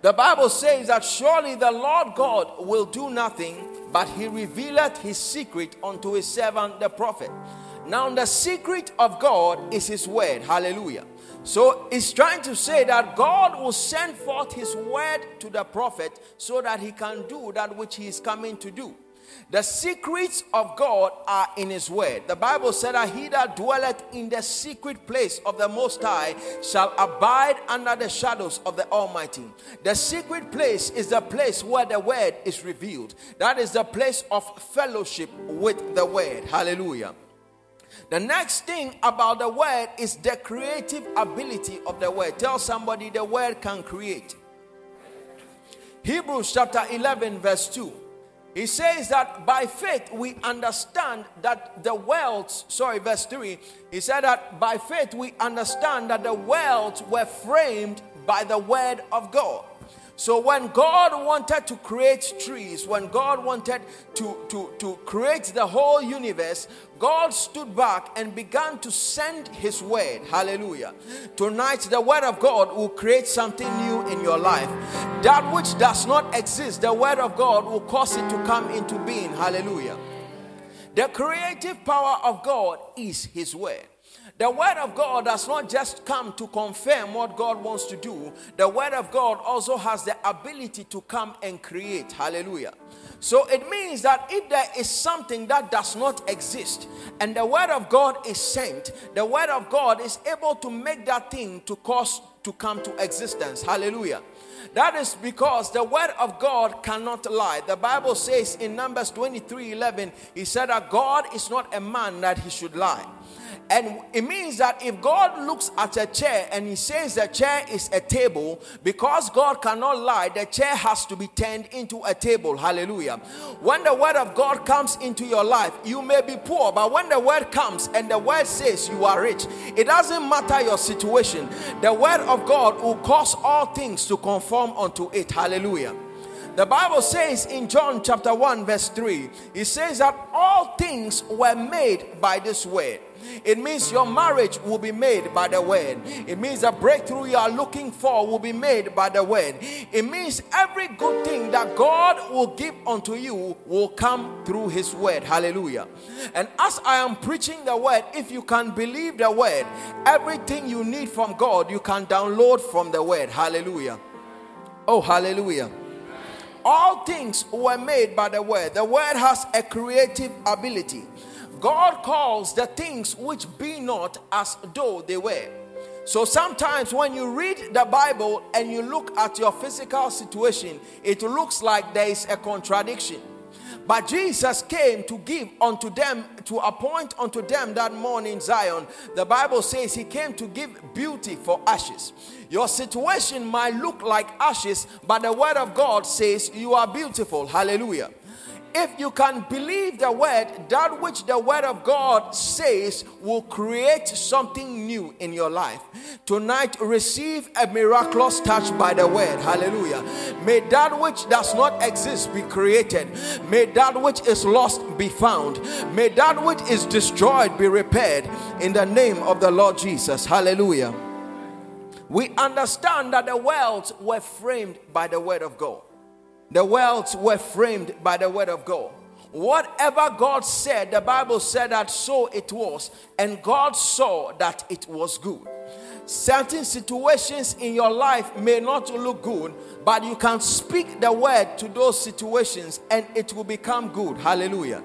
The 0.00 0.12
Bible 0.12 0.48
says 0.48 0.88
that 0.88 1.04
surely 1.04 1.54
the 1.54 1.70
Lord 1.70 2.16
God 2.16 2.66
will 2.66 2.86
do 2.86 3.08
nothing, 3.08 3.68
but 3.92 4.08
he 4.08 4.26
revealeth 4.26 4.98
his 4.98 5.18
secret 5.18 5.76
unto 5.82 6.14
his 6.14 6.26
servant 6.26 6.80
the 6.80 6.88
prophet. 6.88 7.30
Now, 7.86 8.08
the 8.10 8.26
secret 8.26 8.92
of 8.98 9.18
God 9.20 9.74
is 9.74 9.86
his 9.86 10.06
word. 10.08 10.42
Hallelujah. 10.42 11.04
So, 11.44 11.88
it's 11.90 12.12
trying 12.12 12.42
to 12.42 12.54
say 12.54 12.84
that 12.84 13.16
God 13.16 13.60
will 13.60 13.72
send 13.72 14.16
forth 14.16 14.52
his 14.52 14.74
word 14.76 15.20
to 15.40 15.50
the 15.50 15.64
prophet 15.64 16.18
so 16.38 16.62
that 16.62 16.80
he 16.80 16.92
can 16.92 17.26
do 17.28 17.50
that 17.54 17.76
which 17.76 17.96
he 17.96 18.06
is 18.06 18.20
coming 18.20 18.56
to 18.58 18.70
do. 18.70 18.94
The 19.50 19.62
secrets 19.62 20.44
of 20.54 20.76
God 20.76 21.12
are 21.26 21.48
in 21.56 21.70
His 21.70 21.90
Word. 21.90 22.22
The 22.26 22.36
Bible 22.36 22.72
said 22.72 22.94
that 22.94 23.10
he 23.10 23.28
that 23.28 23.56
dwelleth 23.56 24.02
in 24.12 24.28
the 24.28 24.42
secret 24.42 25.06
place 25.06 25.40
of 25.44 25.58
the 25.58 25.68
Most 25.68 26.02
High 26.02 26.34
shall 26.62 26.94
abide 26.98 27.56
under 27.68 27.94
the 27.94 28.08
shadows 28.08 28.60
of 28.64 28.76
the 28.76 28.88
Almighty. 28.90 29.44
The 29.84 29.94
secret 29.94 30.50
place 30.50 30.90
is 30.90 31.08
the 31.08 31.20
place 31.20 31.62
where 31.62 31.84
the 31.84 32.00
Word 32.00 32.34
is 32.44 32.64
revealed. 32.64 33.14
That 33.38 33.58
is 33.58 33.72
the 33.72 33.84
place 33.84 34.24
of 34.30 34.44
fellowship 34.72 35.30
with 35.48 35.94
the 35.94 36.06
Word. 36.06 36.44
Hallelujah. 36.44 37.14
The 38.10 38.20
next 38.20 38.66
thing 38.66 38.96
about 39.02 39.38
the 39.38 39.48
Word 39.48 39.88
is 39.98 40.16
the 40.16 40.36
creative 40.36 41.06
ability 41.16 41.80
of 41.86 42.00
the 42.00 42.10
Word. 42.10 42.38
Tell 42.38 42.58
somebody 42.58 43.10
the 43.10 43.24
Word 43.24 43.60
can 43.60 43.82
create. 43.82 44.34
Hebrews 46.02 46.52
chapter 46.52 46.82
11, 46.90 47.38
verse 47.38 47.68
2. 47.68 47.92
He 48.54 48.66
says 48.66 49.08
that 49.08 49.46
by 49.46 49.66
faith 49.66 50.12
we 50.12 50.36
understand 50.42 51.24
that 51.40 51.82
the 51.82 51.94
worlds, 51.94 52.66
sorry, 52.68 52.98
verse 52.98 53.24
3, 53.24 53.58
he 53.90 54.00
said 54.00 54.22
that 54.22 54.60
by 54.60 54.76
faith 54.76 55.14
we 55.14 55.32
understand 55.40 56.10
that 56.10 56.22
the 56.22 56.34
worlds 56.34 57.02
were 57.02 57.24
framed 57.24 58.02
by 58.26 58.44
the 58.44 58.58
word 58.58 59.00
of 59.10 59.32
God. 59.32 59.64
So 60.16 60.38
when 60.38 60.68
God 60.68 61.24
wanted 61.24 61.66
to 61.66 61.76
create 61.76 62.34
trees, 62.38 62.86
when 62.86 63.08
God 63.08 63.44
wanted 63.44 63.80
to, 64.14 64.36
to, 64.50 64.70
to 64.78 64.96
create 65.06 65.44
the 65.44 65.66
whole 65.66 66.02
universe, 66.02 66.68
God 67.02 67.34
stood 67.34 67.74
back 67.74 68.16
and 68.16 68.32
began 68.32 68.78
to 68.78 68.92
send 68.92 69.48
his 69.48 69.82
word. 69.82 70.20
Hallelujah. 70.30 70.94
Tonight, 71.34 71.80
the 71.90 72.00
word 72.00 72.22
of 72.22 72.38
God 72.38 72.76
will 72.76 72.90
create 72.90 73.26
something 73.26 73.66
new 73.78 74.06
in 74.06 74.22
your 74.22 74.38
life. 74.38 74.68
That 75.24 75.52
which 75.52 75.76
does 75.78 76.06
not 76.06 76.32
exist, 76.32 76.82
the 76.82 76.94
word 76.94 77.18
of 77.18 77.34
God 77.36 77.64
will 77.64 77.80
cause 77.80 78.16
it 78.16 78.30
to 78.30 78.36
come 78.44 78.70
into 78.70 79.00
being. 79.00 79.32
Hallelujah. 79.32 79.98
The 80.94 81.08
creative 81.08 81.84
power 81.84 82.18
of 82.22 82.44
God 82.44 82.78
is 82.96 83.24
his 83.24 83.52
word. 83.56 83.82
The 84.38 84.48
word 84.48 84.76
of 84.78 84.94
God 84.94 85.24
does 85.24 85.48
not 85.48 85.68
just 85.68 86.04
come 86.04 86.34
to 86.34 86.46
confirm 86.46 87.14
what 87.14 87.36
God 87.36 87.64
wants 87.64 87.86
to 87.86 87.96
do, 87.96 88.32
the 88.56 88.68
word 88.68 88.92
of 88.92 89.10
God 89.10 89.40
also 89.44 89.76
has 89.76 90.04
the 90.04 90.16
ability 90.24 90.84
to 90.84 91.00
come 91.00 91.34
and 91.42 91.60
create. 91.60 92.12
Hallelujah. 92.12 92.74
So 93.22 93.46
it 93.46 93.70
means 93.70 94.02
that 94.02 94.26
if 94.32 94.48
there 94.48 94.66
is 94.76 94.90
something 94.90 95.46
that 95.46 95.70
does 95.70 95.94
not 95.94 96.28
exist 96.28 96.88
and 97.20 97.36
the 97.36 97.46
word 97.46 97.70
of 97.70 97.88
God 97.88 98.26
is 98.26 98.36
sent, 98.36 98.90
the 99.14 99.24
word 99.24 99.48
of 99.48 99.70
God 99.70 100.00
is 100.00 100.18
able 100.26 100.56
to 100.56 100.68
make 100.68 101.06
that 101.06 101.30
thing 101.30 101.62
to 101.66 101.76
cause 101.76 102.20
to 102.42 102.52
come 102.54 102.82
to 102.82 102.92
existence. 102.96 103.62
Hallelujah. 103.62 104.22
That 104.74 104.96
is 104.96 105.14
because 105.14 105.70
the 105.70 105.84
word 105.84 106.10
of 106.18 106.40
God 106.40 106.82
cannot 106.82 107.30
lie. 107.30 107.60
The 107.64 107.76
Bible 107.76 108.16
says 108.16 108.56
in 108.56 108.74
Numbers 108.74 109.12
23 109.12 109.70
11, 109.70 110.10
he 110.34 110.44
said 110.44 110.70
that 110.70 110.90
God 110.90 111.32
is 111.32 111.48
not 111.48 111.72
a 111.72 111.80
man 111.80 112.20
that 112.22 112.38
he 112.38 112.50
should 112.50 112.74
lie. 112.74 113.06
And 113.72 114.00
it 114.12 114.22
means 114.22 114.58
that 114.58 114.82
if 114.84 115.00
God 115.00 115.46
looks 115.46 115.70
at 115.78 115.96
a 115.96 116.04
chair 116.04 116.46
and 116.52 116.68
he 116.68 116.76
says 116.76 117.14
the 117.14 117.26
chair 117.26 117.64
is 117.70 117.88
a 117.90 118.00
table, 118.00 118.60
because 118.84 119.30
God 119.30 119.62
cannot 119.62 119.98
lie, 119.98 120.28
the 120.28 120.44
chair 120.44 120.76
has 120.76 121.06
to 121.06 121.16
be 121.16 121.26
turned 121.28 121.68
into 121.72 122.02
a 122.04 122.12
table. 122.12 122.54
Hallelujah. 122.54 123.16
When 123.60 123.82
the 123.82 123.94
word 123.94 124.16
of 124.16 124.34
God 124.34 124.66
comes 124.66 124.96
into 124.96 125.24
your 125.24 125.42
life, 125.42 125.72
you 125.86 126.02
may 126.02 126.20
be 126.20 126.36
poor, 126.36 126.70
but 126.70 126.92
when 126.92 127.08
the 127.08 127.18
word 127.18 127.50
comes 127.50 127.88
and 127.94 128.10
the 128.10 128.18
word 128.18 128.46
says 128.46 128.90
you 128.90 129.06
are 129.06 129.22
rich, 129.22 129.46
it 129.74 129.84
doesn't 129.86 130.28
matter 130.28 130.60
your 130.60 130.76
situation. 130.76 131.48
The 131.80 131.94
word 131.94 132.20
of 132.20 132.44
God 132.44 132.78
will 132.82 132.96
cause 132.96 133.34
all 133.42 133.72
things 133.72 134.06
to 134.08 134.18
conform 134.18 134.72
unto 134.72 135.08
it. 135.14 135.30
Hallelujah. 135.30 135.96
The 136.56 136.66
Bible 136.66 137.00
says 137.00 137.46
in 137.46 137.66
John 137.66 138.02
chapter 138.04 138.34
1, 138.34 138.66
verse 138.66 138.90
3, 138.90 139.30
it 139.54 139.64
says 139.64 140.00
that 140.00 140.14
all 140.34 140.76
things 140.76 141.24
were 141.24 141.54
made 141.54 142.20
by 142.20 142.38
this 142.38 142.66
word. 142.66 143.00
It 143.44 143.58
means 143.58 143.90
your 143.92 144.06
marriage 144.06 144.58
will 144.60 144.78
be 144.78 144.92
made 144.92 145.32
by 145.34 145.48
the 145.48 145.60
word. 145.60 145.98
It 146.04 146.38
means 146.38 146.60
the 146.60 146.72
breakthrough 146.72 147.26
you 147.26 147.36
are 147.36 147.50
looking 147.50 147.90
for 147.90 148.26
will 148.26 148.38
be 148.38 148.52
made 148.52 148.94
by 148.94 149.08
the 149.08 149.22
word. 149.22 149.56
It 149.60 150.02
means 150.04 150.42
every 150.52 150.88
good 150.88 151.24
thing 151.24 151.50
that 151.50 151.76
God 151.76 152.30
will 152.30 152.48
give 152.48 152.74
unto 152.86 153.14
you 153.14 153.56
will 153.66 153.88
come 153.88 154.44
through 154.44 154.68
his 154.68 154.94
word. 154.94 155.22
Hallelujah. 155.22 155.88
And 156.34 156.48
as 156.58 156.80
I 156.84 156.96
am 156.96 157.16
preaching 157.16 157.64
the 157.64 157.76
word, 157.76 158.04
if 158.14 158.30
you 158.30 158.42
can 158.42 158.70
believe 158.70 159.18
the 159.18 159.30
word, 159.30 159.66
everything 160.06 160.68
you 160.68 160.84
need 160.84 161.08
from 161.08 161.34
God, 161.36 161.70
you 161.70 161.80
can 161.80 162.06
download 162.06 162.60
from 162.60 162.90
the 162.92 163.02
word. 163.02 163.28
Hallelujah. 163.28 163.98
Oh, 164.86 165.00
hallelujah. 165.00 165.70
All 166.64 167.04
things 167.04 167.44
were 167.52 167.78
made 167.78 168.14
by 168.14 168.28
the 168.28 168.40
word. 168.40 168.74
The 168.74 168.84
word 168.84 169.14
has 169.16 169.46
a 169.54 169.62
creative 169.62 170.30
ability. 170.46 171.04
God 171.62 172.02
calls 172.02 172.54
the 172.54 172.66
things 172.66 173.16
which 173.16 173.46
be 173.56 173.78
not 173.78 174.18
as 174.32 174.56
though 174.74 175.00
they 175.00 175.16
were. 175.16 175.48
So 176.04 176.24
sometimes 176.24 176.92
when 176.92 177.14
you 177.14 177.30
read 177.30 177.72
the 177.72 177.84
Bible 177.84 178.42
and 178.52 178.72
you 178.72 178.82
look 178.82 179.16
at 179.16 179.38
your 179.38 179.52
physical 179.52 180.10
situation, 180.10 180.80
it 181.04 181.22
looks 181.22 181.62
like 181.62 181.94
there 181.94 182.08
is 182.08 182.26
a 182.28 182.36
contradiction. 182.36 183.20
But 183.86 184.08
Jesus 184.08 184.62
came 184.62 185.04
to 185.04 185.18
give 185.18 185.50
unto 185.60 185.90
them, 185.90 186.24
to 186.46 186.58
appoint 186.58 187.14
unto 187.16 187.46
them 187.46 187.74
that 187.74 187.94
morning 187.94 188.40
Zion. 188.40 188.88
The 189.14 189.24
Bible 189.24 189.62
says 189.62 189.94
he 189.94 190.02
came 190.02 190.34
to 190.34 190.48
give 190.48 190.80
beauty 190.94 191.36
for 191.36 191.60
ashes. 191.64 192.12
Your 192.50 192.66
situation 192.66 193.46
might 193.46 193.76
look 193.76 194.02
like 194.02 194.28
ashes, 194.40 194.88
but 195.06 195.22
the 195.22 195.32
word 195.32 195.56
of 195.56 195.74
God 195.74 196.06
says 196.06 196.50
you 196.52 196.74
are 196.74 196.92
beautiful. 196.92 197.46
Hallelujah 197.46 198.10
if 198.74 198.98
you 198.98 199.10
can 199.10 199.44
believe 199.48 199.98
the 199.98 200.10
word, 200.10 200.48
that 200.68 201.00
which 201.00 201.26
the 201.26 201.38
word 201.38 201.64
of 201.64 201.84
God 201.84 202.34
says 202.34 203.04
will 203.20 203.42
create 203.42 204.08
something 204.08 204.86
new 204.86 205.14
in 205.18 205.32
your 205.32 205.50
life. 205.50 205.80
Tonight, 206.26 206.76
receive 206.80 207.50
a 207.60 207.66
miraculous 207.66 208.40
touch 208.40 208.76
by 208.78 208.94
the 208.94 209.06
word. 209.06 209.38
Hallelujah. 209.40 210.02
May 210.44 210.60
that 210.70 210.98
which 210.98 211.28
does 211.28 211.54
not 211.54 211.82
exist 211.82 212.32
be 212.34 212.42
created. 212.42 213.08
May 213.48 213.66
that 213.66 214.00
which 214.00 214.20
is 214.26 214.44
lost 214.44 214.80
be 214.96 215.08
found. 215.08 215.60
May 215.94 216.08
that 216.10 216.42
which 216.44 216.60
is 216.70 216.86
destroyed 216.86 217.56
be 217.58 217.68
repaired 217.68 218.28
in 218.60 218.72
the 218.72 218.86
name 218.86 219.18
of 219.22 219.40
the 219.40 219.50
Lord 219.50 219.78
Jesus. 219.78 220.26
Hallelujah. 220.26 220.94
We 222.08 222.30
understand 222.36 223.14
that 223.14 223.26
the 223.26 223.36
worlds 223.36 223.92
were 224.00 224.20
framed 224.20 224.78
by 224.92 225.08
the 225.08 225.18
word 225.18 225.42
of 225.42 225.56
God. 225.56 225.80
The 226.52 226.64
worlds 226.64 227.16
were 227.16 227.38
framed 227.38 227.94
by 228.02 228.18
the 228.18 228.28
word 228.28 228.50
of 228.50 228.64
God. 228.64 228.90
Whatever 229.32 230.14
God 230.18 230.44
said, 230.44 230.90
the 230.90 231.00
Bible 231.00 231.40
said 231.40 231.70
that 231.70 231.90
so 231.90 232.26
it 232.26 232.52
was, 232.52 232.90
and 233.18 233.42
God 233.42 233.74
saw 233.74 234.32
that 234.36 234.64
it 234.68 234.86
was 234.86 235.16
good. 235.16 235.48
Certain 236.04 236.66
situations 236.66 237.56
in 237.58 237.74
your 237.74 237.90
life 237.90 238.36
may 238.36 238.60
not 238.60 238.92
look 238.92 239.22
good, 239.22 239.54
but 239.84 240.04
you 240.04 240.16
can 240.16 240.40
speak 240.40 241.00
the 241.00 241.10
word 241.10 241.56
to 241.56 241.68
those 241.68 241.98
situations 241.98 242.80
and 242.90 243.06
it 243.14 243.32
will 243.32 243.44
become 243.44 243.88
good. 243.88 244.18
Hallelujah. 244.18 244.82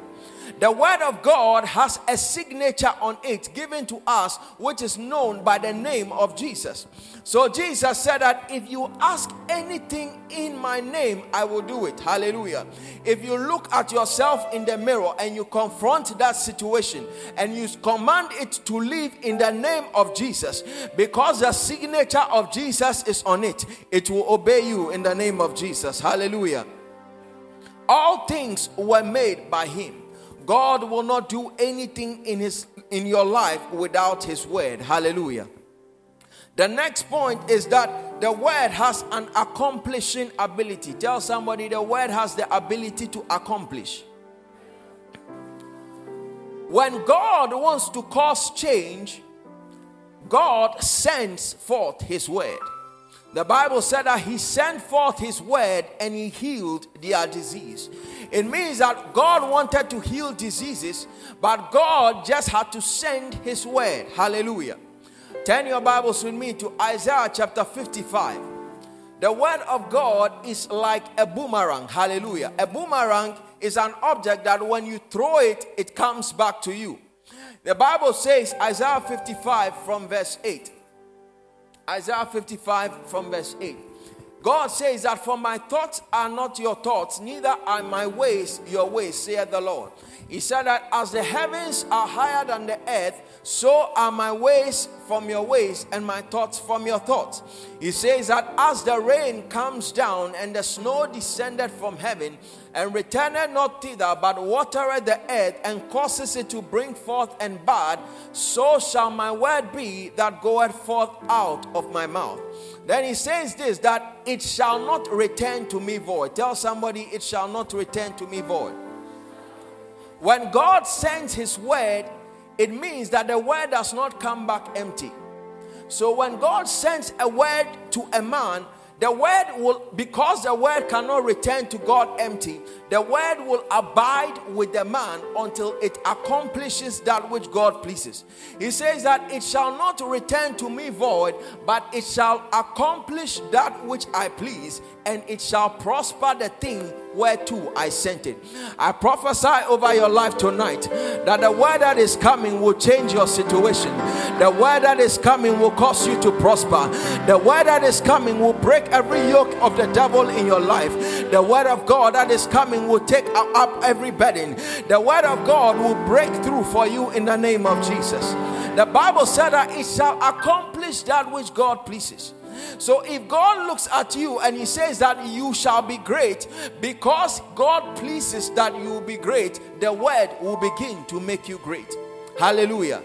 The 0.60 0.72
word 0.72 1.02
of 1.04 1.22
God 1.22 1.66
has 1.66 2.00
a 2.08 2.18
signature 2.18 2.94
on 3.00 3.18
it 3.24 3.54
given 3.54 3.86
to 3.88 4.02
us, 4.08 4.38
which 4.58 4.82
is 4.82 4.98
known 4.98 5.44
by 5.44 5.60
the 5.60 5.72
name 5.72 6.12
of 6.12 6.36
Jesus. 6.36 6.88
So 7.24 7.48
Jesus 7.48 8.00
said 8.00 8.20
that 8.20 8.50
if 8.50 8.68
you 8.68 8.92
ask 9.00 9.30
anything 9.50 10.20
in 10.32 10.58
my 10.58 10.80
name, 10.80 11.24
I 11.32 11.44
will 11.44 11.62
do 11.62 11.86
it. 11.86 12.00
Hallelujah. 12.00 12.66
If 13.06 13.24
you 13.24 13.38
look 13.38 13.72
at 13.72 13.92
yourself 13.92 14.52
in 14.52 14.66
the 14.66 14.80
mirror 14.80 15.14
and 15.20 15.36
you 15.36 15.46
confront 15.46 16.18
that 16.18 16.36
situation 16.36 17.06
and 17.38 17.56
you 17.56 17.68
command 17.84 18.30
it 18.32 18.54
to 18.66 18.80
live 18.80 19.14
in 19.22 19.38
the 19.38 19.52
name 19.52 19.84
of 19.94 20.16
Jesus, 20.16 20.64
because 20.96 21.42
the 21.42 21.52
signature 21.52 22.26
of 22.32 22.52
Jesus 22.52 23.04
is 23.04 23.22
on 23.24 23.44
it, 23.44 23.64
it 23.92 24.10
will 24.10 24.28
obey 24.28 24.68
you 24.68 24.90
in 24.90 25.04
the 25.04 25.14
name 25.14 25.40
of 25.40 25.54
Jesus. 25.54 26.00
Hallelujah. 26.00 26.66
All 27.88 28.26
things 28.26 28.70
were 28.76 29.04
made 29.04 29.52
by 29.52 29.68
him 29.68 30.07
God 30.48 30.89
will 30.89 31.04
not 31.04 31.27
do 31.27 31.51
anything 31.60 32.25
in 32.25 32.39
his 32.39 32.68
in 32.89 33.06
your 33.06 33.25
life 33.25 33.70
without 33.72 34.24
his 34.24 34.48
word. 34.48 34.82
Hallelujah. 34.82 35.48
The 36.56 36.70
next 36.70 37.10
point 37.10 37.51
is 37.51 37.68
that 37.68 38.22
the 38.22 38.32
word 38.32 38.70
has 38.70 39.04
an 39.12 39.27
accomplishing 39.36 40.32
ability. 40.39 40.94
Tell 40.94 41.20
somebody 41.20 41.68
the 41.68 41.82
word 41.82 42.10
has 42.10 42.34
the 42.34 42.51
ability 42.56 43.08
to 43.08 43.25
accomplish. 43.30 44.04
When 46.70 47.06
God 47.06 47.54
wants 47.54 47.89
to 47.89 48.01
cause 48.04 48.51
change, 48.51 49.22
God 50.30 50.82
sends 50.82 51.54
forth 51.54 52.01
his 52.01 52.27
word. 52.27 52.58
The 53.34 53.44
Bible 53.44 53.82
said 53.82 54.04
that 54.04 54.22
he 54.22 54.38
sent 54.38 54.82
forth 54.82 55.20
his 55.20 55.42
word 55.42 55.86
and 56.00 56.16
he 56.16 56.30
healed 56.30 56.88
their 57.01 57.27
disease. 57.27 57.89
It 58.31 58.46
means 58.46 58.79
that 58.79 59.13
God 59.13 59.50
wanted 59.50 59.89
to 59.89 60.00
heal 60.00 60.34
diseases, 60.34 61.07
but 61.41 61.72
God 61.72 62.25
just 62.25 62.50
had 62.50 62.72
to 62.74 62.81
send 62.81 63.36
his 63.36 63.65
word. 63.65 64.07
Hallelujah. 64.15 64.77
Turn 65.46 65.67
your 65.67 65.81
Bibles 65.81 66.24
with 66.24 66.34
me 66.34 66.53
to 66.53 66.74
Isaiah 66.81 67.29
chapter 67.34 67.63
55. 67.63 68.39
The 69.19 69.31
word 69.31 69.62
of 69.67 69.89
God 69.89 70.46
is 70.46 70.69
like 70.69 71.03
a 71.17 71.25
boomerang. 71.25 71.88
Hallelujah. 71.88 72.53
A 72.60 72.67
boomerang 72.67 73.36
is 73.60 73.77
an 73.77 73.93
object 74.01 74.43
that 74.43 74.65
when 74.65 74.86
you 74.86 75.00
throw 75.10 75.39
it, 75.39 75.65
it 75.77 75.96
comes 75.96 76.31
back 76.34 76.62
to 76.63 76.74
you. 76.74 77.00
The 77.63 77.75
Bible 77.75 78.13
says, 78.13 78.53
Isaiah 78.62 79.01
55 79.01 79.75
from 79.84 80.07
verse 80.07 80.38
8. 80.43 80.72
Isaiah 81.89 82.27
55 82.31 83.07
from 83.07 83.31
verse 83.31 83.55
8. 83.60 83.77
God 84.44 84.67
says 84.67 85.03
that 85.03 85.25
for 85.25 85.38
my 85.38 85.58
thoughts 85.58 86.01
are 86.13 86.29
not 86.29 86.60
your 86.60 86.75
thoughts, 86.75 87.20
neither 87.20 87.56
are 87.65 87.84
my 87.84 88.08
ways 88.08 88.62
your 88.67 88.89
ways, 88.89 89.15
saith 89.15 89.51
the 89.51 89.60
Lord. 89.60 89.91
He 90.29 90.39
said 90.39 90.63
that 90.63 90.88
as 90.91 91.12
the 91.12 91.24
heavens 91.24 91.86
are 91.89 92.08
higher 92.08 92.46
than 92.46 92.67
the 92.67 92.79
earth, 92.88 93.22
so 93.44 93.91
are 93.96 94.12
my 94.12 94.32
ways 94.32 94.89
from 95.08 95.29
your 95.29 95.44
ways 95.44 95.86
and 95.91 96.06
my 96.06 96.22
thoughts 96.22 96.60
from 96.60 96.86
your 96.86 97.00
thoughts. 97.00 97.41
He 97.79 97.91
says 97.91 98.27
that 98.27 98.53
as 98.58 98.84
the 98.84 99.00
rain 99.00 99.44
comes 99.44 99.94
down 99.94 100.36
and 100.36 100.53
the 100.53 100.63
snow 100.63 101.08
descended 101.08 101.72
from 101.72 101.96
heaven 101.96 102.38
and 102.74 102.94
returned 102.94 103.53
not 103.53 103.82
thither, 103.82 104.15
but 104.22 104.41
watered 104.41 105.06
the 105.06 105.20
earth 105.29 105.56
and 105.63 105.89
causes 105.89 106.36
it 106.36 106.50
to 106.50 106.62
bring 106.62 106.94
forth 106.94 107.34
and 107.39 107.65
bud, 107.65 108.00
so 108.34 108.79
shall 108.79 109.10
my 109.10 109.32
word 109.32 109.72
be 109.72 110.10
that 110.17 110.41
goeth 110.41 110.75
forth 110.86 111.12
out 111.29 111.65
of 111.74 111.91
my 111.91 112.06
mouth. 112.06 112.39
Then 112.88 113.03
he 113.03 113.13
says 113.13 113.53
this 113.56 113.77
that 113.79 114.17
it 114.25 114.41
shall 114.41 114.79
not 114.79 115.12
return 115.12 115.67
to 115.70 115.79
me 115.79 115.98
void. 115.98 116.36
Tell 116.36 116.56
somebody 116.56 117.01
it 117.12 117.22
shall 117.22 117.48
not 117.48 117.74
return 117.74 118.13
to 118.15 118.25
me 118.25 118.41
void. 118.41 118.74
When 120.20 120.50
God 120.51 120.88
sends 120.88 121.36
his 121.36 121.60
word, 121.60 122.06
it 122.58 122.72
means 122.72 123.12
that 123.12 123.27
the 123.27 123.38
word 123.38 123.70
does 123.72 123.94
not 123.94 124.20
come 124.20 124.48
back 124.48 124.70
empty. 124.75 125.12
So 125.89 126.15
when 126.15 126.39
God 126.39 126.67
sends 126.67 127.13
a 127.20 127.27
word 127.27 127.67
to 127.91 128.08
a 128.13 128.22
man, 128.22 128.65
The 129.00 129.12
word 129.12 129.46
will, 129.58 129.91
because 129.96 130.41
the 130.44 130.56
word 130.56 130.89
cannot 130.89 131.24
return 131.24 131.67
to 131.67 131.77
God 131.77 132.20
empty, 132.20 132.62
the 132.89 133.01
word 133.01 133.46
will 133.46 133.65
abide 133.70 134.39
with 134.53 134.72
the 134.74 134.86
man 134.86 135.20
until 135.38 135.77
it 135.82 135.98
accomplishes 136.06 137.01
that 137.01 137.29
which 137.29 137.51
God 137.51 137.84
pleases. 137.84 138.24
He 138.60 138.72
says 138.72 139.03
that 139.03 139.32
it 139.32 139.44
shall 139.44 139.77
not 139.77 140.00
return 140.01 140.56
to 140.58 140.70
me 140.70 140.89
void, 140.89 141.36
but 141.65 141.86
it 141.94 142.03
shall 142.03 142.48
accomplish 142.53 143.39
that 143.51 143.86
which 143.86 144.06
I 144.13 144.29
please, 144.29 144.82
and 145.06 145.24
it 145.27 145.41
shall 145.41 145.70
prosper 145.70 146.36
the 146.39 146.50
thing 146.50 146.94
whereto 147.13 147.74
I 147.75 147.89
sent 147.89 148.27
it. 148.27 148.38
I 148.77 148.91
prophesy 148.91 149.65
over 149.67 149.94
your 149.94 150.10
life 150.10 150.38
tonight 150.38 150.84
that 151.25 151.41
the 151.41 151.51
word 151.51 151.79
that 151.79 151.98
is 151.98 152.15
coming 152.15 152.62
will 152.62 152.74
change 152.74 153.12
your 153.12 153.27
situation. 153.27 153.96
The 154.39 154.51
word 154.51 154.82
that 154.82 155.00
is 155.00 155.17
coming 155.17 155.60
will 155.60 155.72
cause 155.72 156.08
you 156.08 156.20
to 156.22 156.32
prosper. 156.34 156.88
The 157.25 157.38
word 157.38 157.65
that 157.65 157.84
is 157.84 158.01
coming 158.01 158.39
will 158.39 158.53
break 158.53 158.86
every 158.86 159.27
yoke 159.29 159.53
of 159.62 159.75
the 159.77 159.88
devil 159.88 160.29
in 160.29 160.46
your 160.46 160.60
life. 160.60 160.94
The 161.32 161.41
word 161.41 161.67
of 161.67 161.86
God 161.86 162.13
that 162.15 162.29
is 162.29 162.46
coming 162.48 162.76
will 162.86 163.00
take 163.00 163.25
up 163.36 163.84
every 163.84 164.12
burden. 164.12 164.55
The 164.88 165.00
word 165.00 165.25
of 165.25 165.46
God 165.46 165.77
will 165.77 165.96
break 166.05 166.34
through 166.43 166.63
for 166.65 166.88
you 166.88 167.12
in 167.12 167.25
the 167.25 167.38
name 167.38 167.65
of 167.65 167.86
Jesus. 167.88 168.34
The 168.75 168.86
Bible 168.86 169.25
said 169.25 169.50
that 169.51 169.72
it 169.72 169.86
shall 169.86 170.22
accomplish 170.22 171.01
that 171.03 171.31
which 171.31 171.53
God 171.53 171.86
pleases. 171.86 172.34
So 172.79 173.01
if 173.01 173.27
God 173.27 173.67
looks 173.67 173.88
at 173.91 174.15
you 174.15 174.39
and 174.39 174.55
He 174.57 174.65
says 174.65 175.00
that 175.00 175.25
you 175.27 175.53
shall 175.53 175.81
be 175.81 175.98
great, 175.98 176.48
because 176.81 177.41
God 177.55 177.96
pleases 177.98 178.50
that 178.51 178.75
you 178.75 178.89
will 178.89 179.01
be 179.01 179.17
great, 179.17 179.60
the 179.79 179.91
word 179.91 180.29
will 180.41 180.57
begin 180.57 181.05
to 181.05 181.19
make 181.19 181.48
you 181.48 181.60
great. 181.60 181.96
Hallelujah. 182.39 183.01